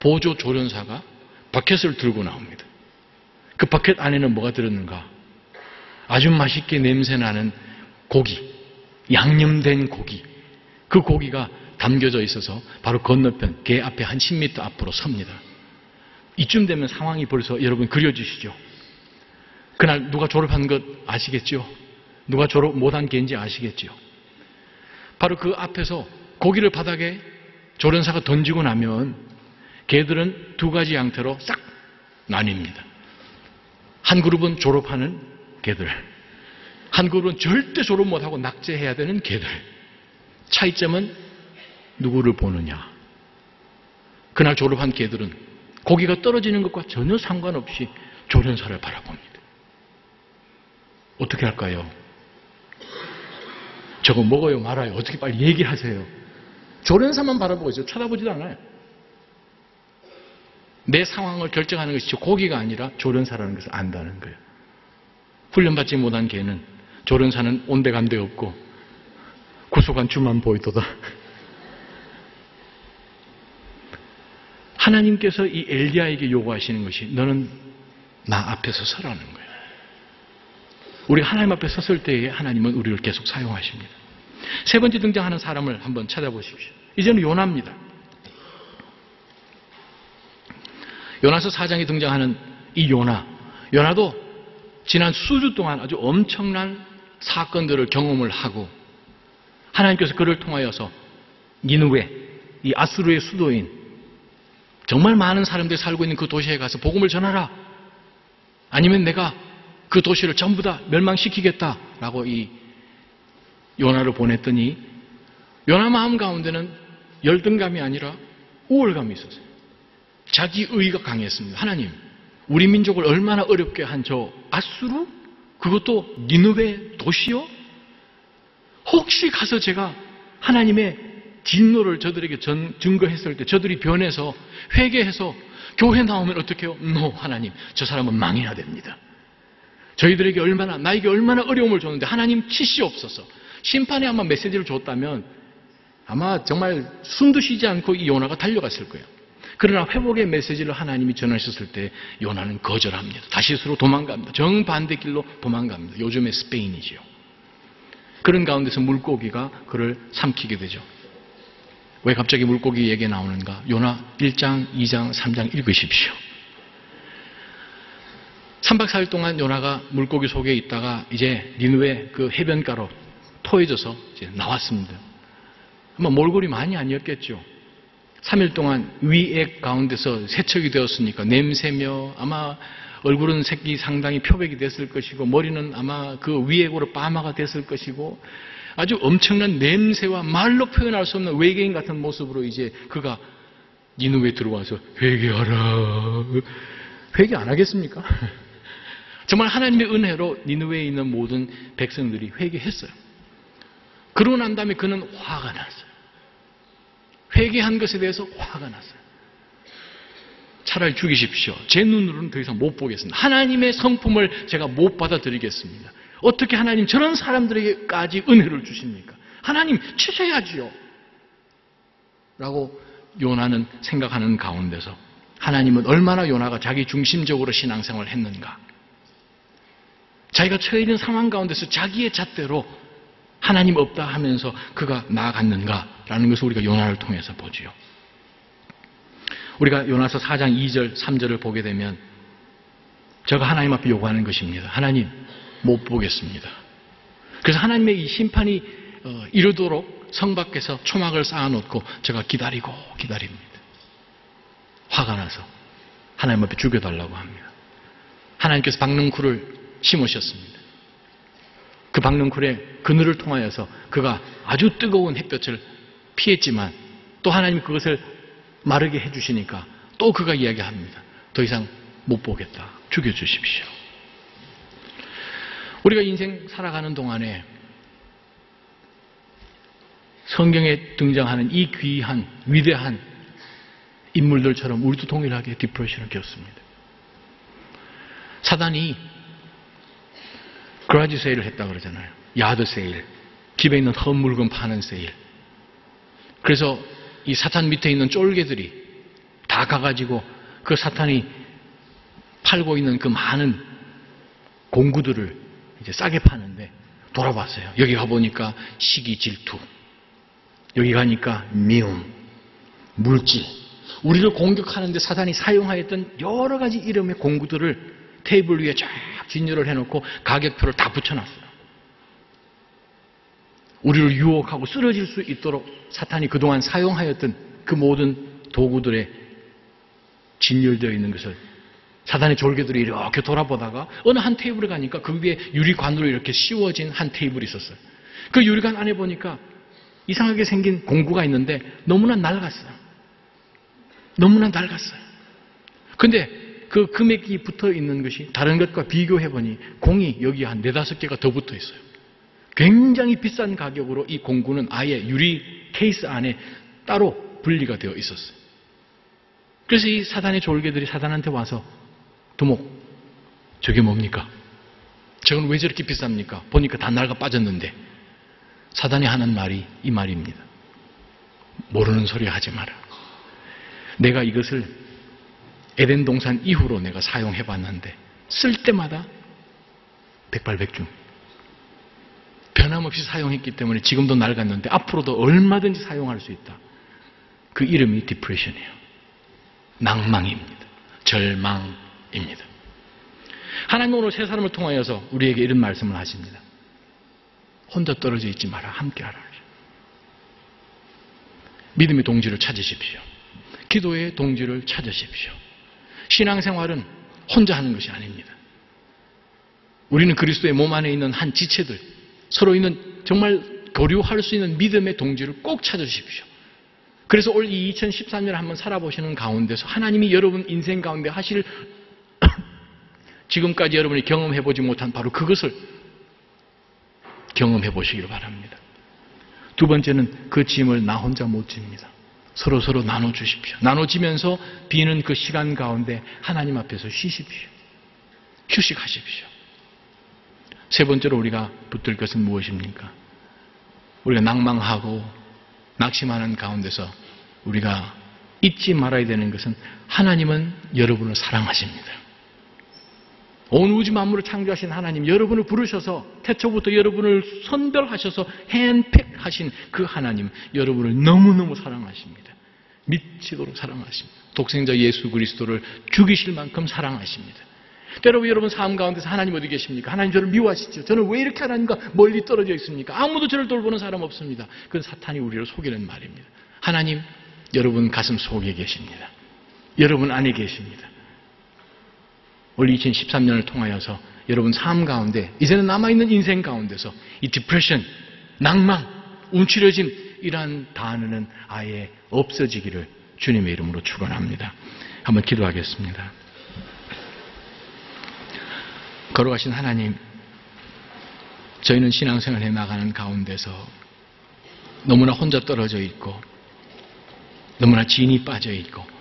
보조 0.00 0.36
조련사가 0.36 1.00
버켓을 1.52 1.98
들고 1.98 2.24
나옵니다. 2.24 2.64
그 3.56 3.66
버켓 3.66 4.00
안에는 4.00 4.34
뭐가 4.34 4.50
들었는가? 4.50 5.08
아주 6.08 6.32
맛있게 6.32 6.80
냄새 6.80 7.16
나는 7.16 7.52
고기, 8.08 8.52
양념된 9.12 9.86
고기. 9.88 10.24
그 10.88 11.02
고기가 11.02 11.48
담겨져 11.78 12.20
있어서 12.22 12.60
바로 12.82 13.00
건너편 13.00 13.62
개 13.64 13.80
앞에 13.80 14.04
한 14.04 14.18
10m 14.18 14.58
앞으로 14.60 14.92
섭니다. 14.92 15.32
이쯤 16.36 16.66
되면 16.66 16.88
상황이 16.88 17.26
벌써 17.26 17.60
여러분 17.62 17.88
그려지시죠? 17.88 18.54
그날 19.76 20.10
누가 20.10 20.26
졸업한 20.28 20.66
것 20.66 20.82
아시겠죠? 21.06 21.66
누가 22.26 22.46
졸업 22.46 22.76
못한 22.76 23.08
개인지 23.08 23.36
아시겠죠? 23.36 23.88
바로 25.18 25.36
그 25.36 25.52
앞에서 25.56 26.06
고기를 26.38 26.70
바닥에 26.70 27.20
조련사가 27.78 28.20
던지고 28.20 28.62
나면 28.62 29.16
개들은 29.86 30.54
두 30.56 30.70
가지 30.70 30.94
양태로 30.94 31.38
싹 31.40 31.58
나뉩니다. 32.28 32.74
한 34.02 34.20
그룹은 34.20 34.58
졸업하는 34.58 35.20
개들, 35.62 35.88
한 36.90 37.08
그룹은 37.08 37.38
절대 37.38 37.82
졸업 37.82 38.06
못하고 38.06 38.38
낙제해야 38.38 38.94
되는 38.94 39.20
개들. 39.20 39.46
차이점은 40.50 41.27
누구를 41.98 42.34
보느냐. 42.34 42.90
그날 44.34 44.54
졸업한 44.56 44.92
개들은 44.92 45.32
고기가 45.84 46.22
떨어지는 46.22 46.62
것과 46.62 46.84
전혀 46.88 47.18
상관없이 47.18 47.88
조련사를 48.28 48.78
바라봅니다. 48.80 49.28
어떻게 51.18 51.46
할까요? 51.46 51.88
저거 54.02 54.22
먹어요, 54.22 54.60
말아요. 54.60 54.94
어떻게 54.94 55.18
빨리 55.18 55.40
얘기하세요. 55.40 56.04
조련사만 56.84 57.38
바라보고 57.38 57.70
있어요. 57.70 57.86
쳐다보지도 57.86 58.30
않아요. 58.32 58.56
내 60.84 61.04
상황을 61.04 61.50
결정하는 61.50 61.92
것이 61.92 62.14
고기가 62.16 62.58
아니라 62.58 62.90
조련사라는 62.96 63.56
것을 63.56 63.74
안다는 63.74 64.20
거예요. 64.20 64.36
훈련받지 65.52 65.96
못한 65.96 66.28
개는 66.28 66.60
조련사는 67.04 67.64
온데간데 67.66 68.16
없고 68.16 68.54
구속한 69.70 70.08
주만 70.08 70.40
보이도다. 70.40 70.82
하나님께서 74.88 75.46
이 75.46 75.66
엘리야에게 75.68 76.30
요구하시는 76.30 76.84
것이 76.84 77.06
너는 77.12 77.48
나 78.26 78.52
앞에 78.52 78.72
서 78.72 78.84
서라는 78.84 79.18
거예요. 79.18 79.48
우리 81.08 81.22
하나님 81.22 81.52
앞에 81.52 81.68
섰을 81.68 82.02
때에 82.02 82.28
하나님은 82.28 82.74
우리를 82.74 82.98
계속 82.98 83.26
사용하십니다. 83.26 83.90
세 84.64 84.78
번째 84.78 84.98
등장하는 84.98 85.38
사람을 85.38 85.84
한번 85.84 86.08
찾아보십시오. 86.08 86.72
이제는 86.96 87.22
요나입니다. 87.22 87.72
요나서 91.24 91.50
사장에 91.50 91.86
등장하는 91.86 92.36
이 92.74 92.90
요나. 92.90 93.26
요나도 93.72 94.28
지난 94.86 95.12
수주 95.12 95.54
동안 95.54 95.80
아주 95.80 95.96
엄청난 95.98 96.84
사건들을 97.20 97.86
경험을 97.86 98.30
하고 98.30 98.68
하나님께서 99.72 100.14
그를 100.14 100.38
통하여서 100.38 100.90
니누웨, 101.64 102.08
이 102.62 102.72
아수르의 102.74 103.20
수도인 103.20 103.77
정말 104.88 105.16
많은 105.16 105.44
사람들이 105.44 105.76
살고 105.78 106.04
있는 106.04 106.16
그 106.16 106.26
도시에 106.28 106.56
가서 106.56 106.78
복음을 106.78 107.08
전하라. 107.08 107.50
아니면 108.70 109.04
내가 109.04 109.34
그 109.90 110.00
도시를 110.02 110.34
전부 110.34 110.62
다 110.62 110.80
멸망시키겠다 110.88 111.78
라고 112.00 112.24
이 112.24 112.48
요나를 113.78 114.12
보냈더니 114.12 114.78
요나 115.68 115.90
마음 115.90 116.16
가운데는 116.16 116.70
열등감이 117.22 117.80
아니라 117.80 118.16
우월감이 118.68 119.12
있었어요. 119.12 119.44
자기 120.30 120.66
의가 120.70 121.02
강했습니다. 121.02 121.58
하나님, 121.60 121.90
우리 122.48 122.66
민족을 122.66 123.04
얼마나 123.04 123.42
어렵게 123.42 123.82
한 123.82 124.02
저 124.02 124.32
아수르? 124.50 125.06
그것도 125.58 126.16
니누베 126.28 126.96
도시요? 126.96 127.46
혹시 128.86 129.28
가서 129.30 129.58
제가 129.58 129.94
하나님의 130.40 131.07
진노를 131.44 132.00
저들에게 132.00 132.40
전, 132.40 132.74
증거했을 132.78 133.36
때 133.36 133.44
저들이 133.44 133.80
변해서 133.80 134.34
회개해서 134.76 135.34
교회 135.76 136.02
나오면 136.02 136.38
어떻게 136.38 136.66
해요? 136.66 136.76
노, 136.80 137.10
하나님, 137.10 137.52
저 137.74 137.84
사람은 137.84 138.14
망해야 138.14 138.54
됩니다. 138.54 138.96
저희들에게 139.96 140.40
얼마나, 140.40 140.78
나에게 140.78 141.08
얼마나 141.08 141.42
어려움을 141.42 141.80
줬는데 141.80 142.06
하나님 142.06 142.48
치시옵소서. 142.48 143.26
심판에 143.62 144.06
아마 144.06 144.24
메시지를 144.24 144.64
줬다면 144.64 145.24
아마 146.06 146.44
정말 146.44 146.90
숨도 147.02 147.40
쉬지 147.40 147.66
않고 147.66 147.94
이 147.94 148.06
요나가 148.06 148.36
달려갔을 148.36 148.88
거예요. 148.88 149.06
그러나 149.58 149.86
회복의 149.90 150.26
메시지를 150.26 150.72
하나님이 150.72 151.14
전하셨을 151.14 151.72
때 151.72 151.90
요나는 152.22 152.62
거절합니다. 152.62 153.20
다시스로 153.30 153.76
도망갑니다. 153.76 154.32
정반대 154.32 154.96
길로 154.96 155.24
도망갑니다. 155.40 155.98
요즘의 155.98 156.32
스페인이지요. 156.32 157.00
그런 158.22 158.44
가운데서 158.44 158.80
물고기가 158.80 159.50
그를 159.66 159.98
삼키게 160.12 160.58
되죠. 160.58 160.80
왜 162.04 162.14
갑자기 162.14 162.44
물고기 162.44 162.88
얘기 162.88 163.08
나오는가? 163.08 163.62
요나 163.68 164.04
1장, 164.18 164.72
2장, 164.74 165.12
3장 165.12 165.54
읽으십시오. 165.54 166.12
3박 168.60 168.88
4일 168.88 169.10
동안 169.10 169.38
요나가 169.38 169.80
물고기 169.90 170.28
속에 170.28 170.54
있다가 170.54 171.06
이제 171.10 171.54
니누의 171.58 172.10
그 172.12 172.28
해변가로 172.30 172.88
토해져서 173.42 173.96
이제 174.14 174.30
나왔습니다. 174.34 174.94
아마 175.98 176.10
몰골이 176.10 176.48
많이 176.48 176.76
아니었겠죠. 176.76 177.40
3일 178.22 178.54
동안 178.54 178.90
위액 179.00 179.60
가운데서 179.60 180.26
세척이 180.26 180.70
되었으니까 180.70 181.24
냄새며 181.24 182.14
아마 182.18 182.56
얼굴은 183.04 183.42
색이 183.42 183.76
상당히 183.76 184.20
표백이 184.20 184.56
됐을 184.58 184.88
것이고 184.88 185.24
머리는 185.24 185.72
아마 185.74 186.16
그 186.18 186.48
위액으로 186.48 186.92
빠마가 186.92 187.34
됐을 187.34 187.64
것이고 187.64 188.20
아주 188.78 188.96
엄청난 189.02 189.58
냄새와 189.58 190.22
말로 190.22 190.66
표현할 190.66 191.04
수 191.04 191.16
없는 191.16 191.36
외계인 191.36 191.72
같은 191.72 192.00
모습으로 192.00 192.44
이제 192.44 192.72
그가 192.88 193.18
니누에 193.98 194.34
들어와서 194.34 194.78
회개하라. 195.02 196.24
회개 197.18 197.34
안 197.34 197.48
하겠습니까? 197.48 198.04
정말 199.26 199.48
하나님의 199.48 199.92
은혜로 199.92 200.44
니누에 200.46 200.84
있는 200.84 201.10
모든 201.10 201.50
백성들이 201.76 202.30
회개했어요. 202.38 202.88
그러고 204.12 204.36
난 204.36 204.54
다음에 204.54 204.74
그는 204.74 205.02
화가 205.12 205.52
났어요. 205.52 205.88
회개한 207.34 207.80
것에 207.80 207.98
대해서 207.98 208.28
화가 208.38 208.68
났어요. 208.68 208.98
차라리 210.62 210.94
죽이십시오. 210.94 211.56
제 211.66 211.82
눈으로는 211.82 212.30
더 212.30 212.38
이상 212.38 212.56
못 212.56 212.76
보겠습니다. 212.76 213.18
하나님의 213.18 213.72
성품을 213.72 214.46
제가 214.46 214.68
못 214.68 214.96
받아들이겠습니다. 214.96 215.97
어떻게 216.20 216.56
하나님 216.56 216.86
저런 216.86 217.14
사람들에게까지 217.14 218.24
은혜를 218.28 218.64
주십니까? 218.64 219.14
하나님 219.42 219.78
치셔야지요. 219.96 220.70
라고 222.38 222.80
요나는 223.20 223.66
생각하는 223.80 224.36
가운데서 224.36 224.96
하나님은 225.38 225.86
얼마나 225.86 226.28
요나가 226.28 226.58
자기 226.60 226.84
중심적으로 226.84 227.52
신앙생활을 227.52 228.10
했는가. 228.10 228.58
자기가 230.32 230.58
처해 230.58 230.82
있는 230.82 230.96
상황 230.96 231.30
가운데서 231.30 231.68
자기의 231.68 232.12
잣대로 232.12 232.66
하나님 233.40 233.76
없다 233.76 234.04
하면서 234.04 234.52
그가 234.74 235.04
나아갔는가라는 235.08 236.28
것을 236.30 236.44
우리가 236.44 236.64
요나를 236.64 236.96
통해서 236.96 237.32
보지요. 237.34 237.72
우리가 239.60 239.88
요나서 239.88 240.18
4장 240.18 240.56
2절, 240.56 240.94
3절을 240.96 241.40
보게 241.40 241.62
되면 241.62 241.96
저가 243.26 243.44
하나님 243.44 243.72
앞에 243.72 243.90
요구하는 243.90 244.24
것입니다. 244.24 244.68
하나님 244.68 245.08
못 245.62 245.84
보겠습니다. 245.84 246.48
그래서 247.42 247.58
하나님의 247.58 248.02
이 248.02 248.08
심판이 248.08 248.62
어, 249.04 249.24
이르도록 249.32 250.08
성 250.10 250.34
밖에서 250.34 250.78
초막을 250.84 251.24
쌓아놓고 251.24 251.82
제가 252.02 252.22
기다리고 252.22 252.72
기다립니다. 252.96 253.42
화가 254.88 255.16
나서 255.16 255.44
하나님 256.16 256.44
앞에 256.44 256.56
죽여달라고 256.56 257.14
합니다. 257.14 257.50
하나님께서 258.38 258.78
박능쿨을 258.78 259.54
심으셨습니다. 259.82 260.58
그 261.92 262.00
박능쿨의 262.00 262.78
그늘을 262.82 263.18
통하여서 263.18 263.68
그가 263.90 264.20
아주 264.44 264.78
뜨거운 264.78 265.16
햇볕을 265.16 265.60
피했지만 266.16 266.72
또 267.22 267.30
하나님 267.30 267.62
그것을 267.62 268.00
마르게 268.62 268.98
해주시니까 269.00 269.66
또 269.98 270.12
그가 270.12 270.34
이야기합니다. 270.34 271.02
더 271.34 271.42
이상 271.42 271.68
못 272.04 272.22
보겠다. 272.22 272.68
죽여주십시오. 272.90 273.77
우리가 275.88 276.02
인생 276.02 276.46
살아가는 276.48 276.92
동안에 276.92 277.42
성경에 280.26 280.96
등장하는 280.96 281.50
이 281.50 281.70
귀한, 281.70 282.26
위대한 282.44 283.00
인물들처럼 284.12 284.84
우리도 284.84 285.06
동일하게 285.06 285.54
디프레션을 285.54 286.10
겪습니다. 286.10 286.56
사단이 288.42 288.96
그라지 290.88 291.16
세일을 291.16 291.44
했다 291.44 291.66
그러잖아요. 291.66 292.10
야드 292.36 292.66
세일. 292.66 293.06
집에 293.56 293.78
있는 293.78 293.94
헛 293.94 294.12
물건 294.12 294.50
파는 294.50 294.82
세일. 294.82 295.10
그래서 296.42 296.78
이 297.24 297.34
사탄 297.34 297.70
밑에 297.70 297.90
있는 297.90 298.10
쫄개들이 298.10 298.72
다 299.46 299.66
가가지고 299.66 300.22
그 300.64 300.76
사탄이 300.76 301.24
팔고 302.42 302.76
있는 302.76 302.98
그 302.98 303.08
많은 303.08 303.58
공구들을 304.70 305.47
이제 305.80 305.92
싸게 305.92 306.20
파는데 306.20 306.70
돌아봤어요. 307.12 307.72
여기 307.78 307.94
가보니까 307.94 308.54
시기 308.78 309.18
질투. 309.18 309.58
여기 310.76 310.92
가니까 310.92 311.46
미움, 311.52 312.04
물질. 312.94 313.44
우리를 314.02 314.30
공격하는데 314.30 314.98
사단이 314.98 315.32
사용하였던 315.32 316.18
여러 316.20 316.58
가지 316.58 316.78
이름의 316.78 317.16
공구들을 317.16 317.96
테이블 318.24 318.62
위에 318.62 318.74
쫙 318.74 318.88
진열을 319.28 319.66
해놓고 319.66 320.04
가격표를 320.24 320.74
다 320.74 320.92
붙여놨어요. 320.92 321.48
우리를 323.82 324.12
유혹하고 324.12 324.66
쓰러질 324.66 325.06
수 325.06 325.22
있도록 325.22 325.66
사탄이 325.90 326.28
그동안 326.28 326.60
사용하였던 326.60 327.34
그 327.64 327.74
모든 327.74 328.42
도구들에 328.52 329.08
진열되어 330.40 330.90
있는 330.90 331.10
것을 331.10 331.36
사단의 332.08 332.36
졸개들이 332.36 332.80
이렇게 332.80 333.20
돌아보다가 333.20 333.86
어느 334.04 334.18
한 334.18 334.36
테이블에 334.36 334.66
가니까 334.66 335.02
그 335.02 335.20
위에 335.22 335.38
유리관으로 335.52 336.06
이렇게 336.06 336.32
씌워진 336.32 336.88
한 336.88 337.12
테이블이 337.12 337.44
있었어요. 337.44 337.76
그 338.32 338.44
유리관 338.44 338.76
안에 338.76 338.94
보니까 338.94 339.38
이상하게 340.06 340.44
생긴 340.44 340.86
공구가 340.86 341.22
있는데 341.24 341.60
너무나 341.84 342.16
낡았어요. 342.16 342.72
너무나 344.16 344.48
낡았어요. 344.48 345.00
근데 345.98 346.30
그 346.70 346.86
금액이 346.86 347.42
붙어 347.42 347.72
있는 347.72 348.02
것이 348.02 348.30
다른 348.32 348.56
것과 348.56 348.88
비교해 348.88 349.28
보니 349.28 349.58
공이 349.80 350.18
여기 350.22 350.44
한 350.44 350.62
네다섯 350.62 350.98
개가 350.98 351.16
더 351.16 351.30
붙어 351.30 351.54
있어요. 351.54 351.78
굉장히 352.56 353.16
비싼 353.16 353.54
가격으로 353.54 354.06
이 354.08 354.18
공구는 354.18 354.68
아예 354.70 355.06
유리 355.06 355.42
케이스 355.72 356.06
안에 356.06 356.38
따로 356.86 357.40
분리가 357.42 357.78
되어 357.78 357.92
있었어요. 357.92 358.36
그래서 359.66 359.88
이 359.88 360.04
사단의 360.04 360.40
졸개들이 360.40 360.86
사단한테 360.86 361.28
와서 361.30 361.62
두목, 362.38 362.66
저게 363.60 363.82
뭡니까? 363.82 364.26
저건 365.24 365.48
왜 365.48 365.58
저렇게 365.58 365.84
비쌉니까? 365.84 366.48
보니까 366.48 366.78
다 366.78 366.88
낡아 366.90 367.14
빠졌는데 367.14 367.74
사단이 368.70 369.04
하는 369.04 369.34
말이 369.34 369.66
이 369.82 369.90
말입니다. 369.90 370.40
모르는 371.70 372.06
소리 372.06 372.26
하지 372.26 372.50
마라. 372.52 372.72
내가 373.98 374.22
이것을 374.22 374.64
에덴 375.76 376.04
동산 376.04 376.40
이후로 376.44 376.80
내가 376.80 377.00
사용해 377.00 377.44
봤는데 377.44 377.94
쓸 378.28 378.62
때마다 378.62 379.04
백발백중. 380.30 380.86
변함없이 382.54 383.02
사용했기 383.02 383.52
때문에 383.52 383.80
지금도 383.80 384.14
낡았는데 384.14 384.70
앞으로도 384.70 385.20
얼마든지 385.20 385.80
사용할 385.80 386.20
수 386.20 386.30
있다. 386.30 386.56
그 387.52 387.64
이름이 387.64 388.06
디프레션이에요. 388.06 388.70
낭망입니다. 389.78 390.66
절망 391.02 391.87
입니다. 392.12 392.44
하나님 393.68 393.94
오늘 393.94 394.12
세 394.12 394.26
사람을 394.26 394.50
통하여서 394.50 395.08
우리에게 395.12 395.42
이런 395.42 395.58
말씀을 395.58 395.96
하십니다. 395.96 396.40
혼자 397.70 397.94
떨어져 397.94 398.28
있지 398.28 398.46
마라. 398.46 398.68
함께 398.68 399.04
하라. 399.04 399.28
믿음의 401.74 402.02
동지를 402.02 402.38
찾으십시오. 402.38 403.00
기도의 403.68 404.16
동지를 404.16 404.66
찾으십시오. 404.66 405.32
신앙생활은 406.08 406.84
혼자 407.30 407.56
하는 407.56 407.72
것이 407.72 407.90
아닙니다. 407.90 408.32
우리는 409.90 410.14
그리스도의 410.14 410.54
몸 410.54 410.72
안에 410.72 410.92
있는 410.92 411.12
한 411.12 411.32
지체들, 411.32 411.78
서로 412.30 412.54
있는 412.54 413.02
정말 413.04 413.42
교류할 413.74 414.22
수 414.22 414.34
있는 414.34 414.58
믿음의 414.58 414.96
동지를 414.96 415.42
꼭 415.42 415.62
찾으십시오. 415.62 416.24
그래서 417.06 417.30
올 417.30 417.46
이 417.46 417.72
2013년을 417.72 418.32
한번 418.32 418.56
살아보시는 418.56 419.14
가운데서 419.14 419.66
하나님이 419.66 420.12
여러분 420.12 420.44
인생 420.48 420.80
가운데 420.82 421.08
하실 421.08 421.44
지금까지 423.28 423.76
여러분이 423.76 424.04
경험해보지 424.04 424.62
못한 424.62 424.92
바로 424.92 425.10
그것을 425.10 425.54
경험해 427.34 427.70
보시기를 427.70 428.08
바랍니다. 428.08 428.56
두 429.56 429.66
번째는 429.66 430.30
그 430.30 430.44
짐을 430.44 430.84
나 430.84 430.96
혼자 430.96 431.24
못 431.24 431.48
집니다. 431.48 431.88
서로 432.34 432.60
서로 432.60 432.84
나눠 432.84 433.12
주십시오. 433.12 433.56
나눠 433.60 433.86
지면서 433.86 434.38
비는 434.68 435.02
그 435.02 435.14
시간 435.14 435.54
가운데 435.54 436.02
하나님 436.22 436.56
앞에서 436.56 436.88
쉬십시오. 436.88 437.48
휴식하십시오. 438.48 439.26
세 440.70 440.84
번째로 440.84 441.18
우리가 441.18 441.50
붙들 441.70 441.96
것은 441.96 442.20
무엇입니까? 442.22 442.90
우리가 444.04 444.20
낭망하고 444.22 445.04
낙심하는 445.78 446.36
가운데서 446.36 446.88
우리가 447.44 447.94
잊지 448.40 448.74
말아야 448.74 449.06
되는 449.06 449.30
것은 449.30 449.56
하나님은 449.88 450.52
여러분을 450.76 451.16
사랑하십니다. 451.16 451.97
온 453.50 453.70
우주 453.72 453.92
만물을 453.92 454.24
창조하신 454.24 454.70
하나님, 454.70 455.06
여러분을 455.06 455.44
부르셔서 455.44 456.06
태초부터 456.22 456.72
여러분을 456.72 457.22
선별하셔서 457.44 458.26
핸팩하신 458.50 459.50
그 459.70 459.84
하나님, 459.84 460.28
여러분을 460.54 461.02
너무너무 461.02 461.54
사랑하십니다. 461.54 462.34
미치도록 462.84 463.56
사랑하십니다. 463.56 464.18
독생자 464.34 464.76
예수 464.76 465.10
그리스도를 465.10 465.62
죽이실 465.92 466.34
만큼 466.34 466.66
사랑하십니다. 466.66 467.36
때로 468.02 468.28
여러분 468.28 468.48
삶 468.48 468.76
가운데서 468.76 469.08
하나님 469.08 469.34
어디 469.34 469.48
계십니까? 469.48 469.90
하나님 469.90 470.12
저를 470.12 470.28
미워하시죠. 470.28 470.84
저는 470.84 471.08
왜 471.08 471.20
이렇게 471.20 471.40
하나님과 471.40 471.78
멀리 471.94 472.24
떨어져 472.24 472.54
있습니까? 472.54 473.02
아무도 473.02 473.28
저를 473.28 473.48
돌보는 473.48 473.78
사람 473.78 474.02
없습니다. 474.02 474.46
그건 474.66 474.82
사탄이 474.82 475.18
우리를 475.18 475.46
속이는 475.46 475.86
말입니다. 475.86 476.24
하나님, 476.60 477.00
여러분 477.54 477.90
가슴 477.90 478.18
속에 478.18 478.52
계십니다. 478.52 479.08
여러분 479.78 480.10
안에 480.10 480.32
계십니다. 480.32 480.88
올 482.58 482.66
2013년을 482.66 483.46
통하여서 483.46 483.98
여러분 484.28 484.52
삶 484.52 484.84
가운데 484.84 485.32
이제는 485.40 485.66
남아있는 485.66 486.10
인생 486.10 486.42
가운데서 486.42 486.92
이 487.22 487.28
디프레션, 487.28 487.84
낭망, 488.38 488.86
움츠려짐 489.30 490.18
이러한 490.20 490.66
단어는 490.74 491.28
아예 491.46 491.90
없어지기를 492.10 492.86
주님의 493.16 493.52
이름으로 493.54 493.80
축원합니다. 493.82 494.52
한번 495.04 495.22
기도하겠습니다. 495.22 496.12
걸어가신 499.14 499.52
하나님, 499.52 499.94
저희는 501.62 501.90
신앙생활 501.90 502.42
해 502.42 502.50
나가는 502.50 502.92
가운데서 502.92 503.50
너무나 504.84 505.12
혼자 505.12 505.40
떨어져 505.40 505.80
있고 505.80 506.20
너무나 507.58 507.84
진이 507.84 508.24
빠져 508.24 508.52
있고 508.52 508.97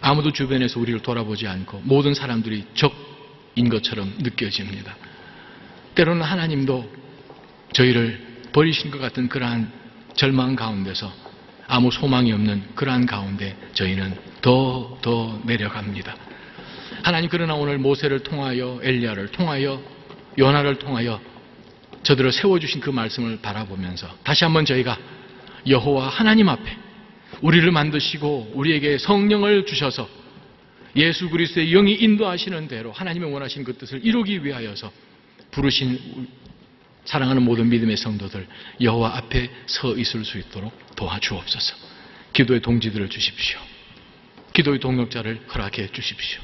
아무도 0.00 0.32
주변에서 0.32 0.78
우리를 0.80 1.00
돌아보지 1.00 1.46
않고 1.46 1.82
모든 1.84 2.14
사람들이 2.14 2.66
적인 2.74 3.68
것처럼 3.68 4.12
느껴집니다. 4.18 4.96
때로는 5.94 6.22
하나님도 6.22 6.90
저희를 7.72 8.24
버리신 8.52 8.90
것 8.90 8.98
같은 8.98 9.28
그러한 9.28 9.70
절망 10.14 10.56
가운데서 10.56 11.12
아무 11.68 11.90
소망이 11.90 12.32
없는 12.32 12.74
그러한 12.74 13.06
가운데 13.06 13.56
저희는 13.74 14.16
더, 14.40 14.98
더 15.02 15.40
내려갑니다. 15.44 16.14
하나님 17.02 17.28
그러나 17.28 17.54
오늘 17.54 17.78
모세를 17.78 18.20
통하여 18.20 18.80
엘리야를 18.82 19.28
통하여 19.28 19.82
요나를 20.38 20.78
통하여 20.78 21.20
저들을 22.02 22.32
세워주신 22.32 22.80
그 22.80 22.90
말씀을 22.90 23.40
바라보면서 23.40 24.08
다시 24.22 24.44
한번 24.44 24.64
저희가 24.64 24.96
여호와 25.66 26.08
하나님 26.08 26.48
앞에 26.48 26.85
우리를 27.42 27.70
만드시고 27.70 28.52
우리에게 28.54 28.98
성령을 28.98 29.66
주셔서 29.66 30.08
예수 30.96 31.28
그리스도의 31.28 31.70
영이 31.70 31.94
인도하시는 31.94 32.68
대로 32.68 32.92
하나님의 32.92 33.32
원하신 33.32 33.64
그 33.64 33.76
뜻을 33.76 34.00
이루기 34.04 34.44
위하여서 34.44 34.90
부르신 35.50 36.28
사랑하는 37.04 37.42
모든 37.42 37.68
믿음의 37.68 37.96
성도들 37.96 38.46
여호와 38.80 39.16
앞에 39.18 39.50
서 39.66 39.96
있을 39.96 40.24
수 40.24 40.38
있도록 40.38 40.72
도와주옵소서. 40.96 41.76
기도의 42.32 42.60
동지들을 42.60 43.08
주십시오. 43.08 43.60
기도의 44.54 44.80
동력자를 44.80 45.42
허락해 45.54 45.88
주십시오. 45.92 46.40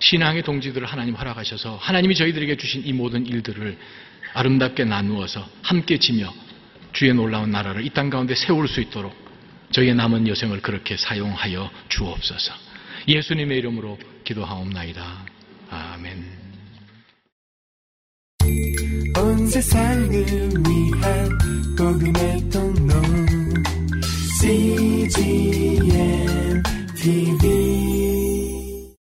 신앙의 0.00 0.42
동지들을 0.42 0.86
하나님 0.86 1.14
허락하셔서 1.14 1.76
하나님이 1.76 2.14
저희들에게 2.14 2.56
주신 2.56 2.82
이 2.86 2.92
모든 2.94 3.26
일들을 3.26 3.76
아름답게 4.32 4.84
나누어서 4.84 5.46
함께 5.62 5.98
지며 5.98 6.32
주의 6.92 7.12
놀라운 7.12 7.50
나라를 7.50 7.84
이 7.84 7.90
땅 7.90 8.08
가운데 8.10 8.34
세울 8.34 8.66
수 8.66 8.80
있도록 8.80 9.14
저희의 9.72 9.94
남은 9.94 10.26
여생을 10.28 10.62
그렇게 10.62 10.96
사용하여 10.96 11.70
주옵소서. 11.88 12.52
예수님의 13.06 13.58
이름으로 13.58 13.98
기도하옵나이다. 14.24 15.26
아멘. 15.70 16.40
온 19.16 19.46
세상을 19.46 20.10
위한 20.10 21.28
복음의 21.76 22.50
통로 22.50 22.94
CGM 24.40 25.82
TV 26.96 27.99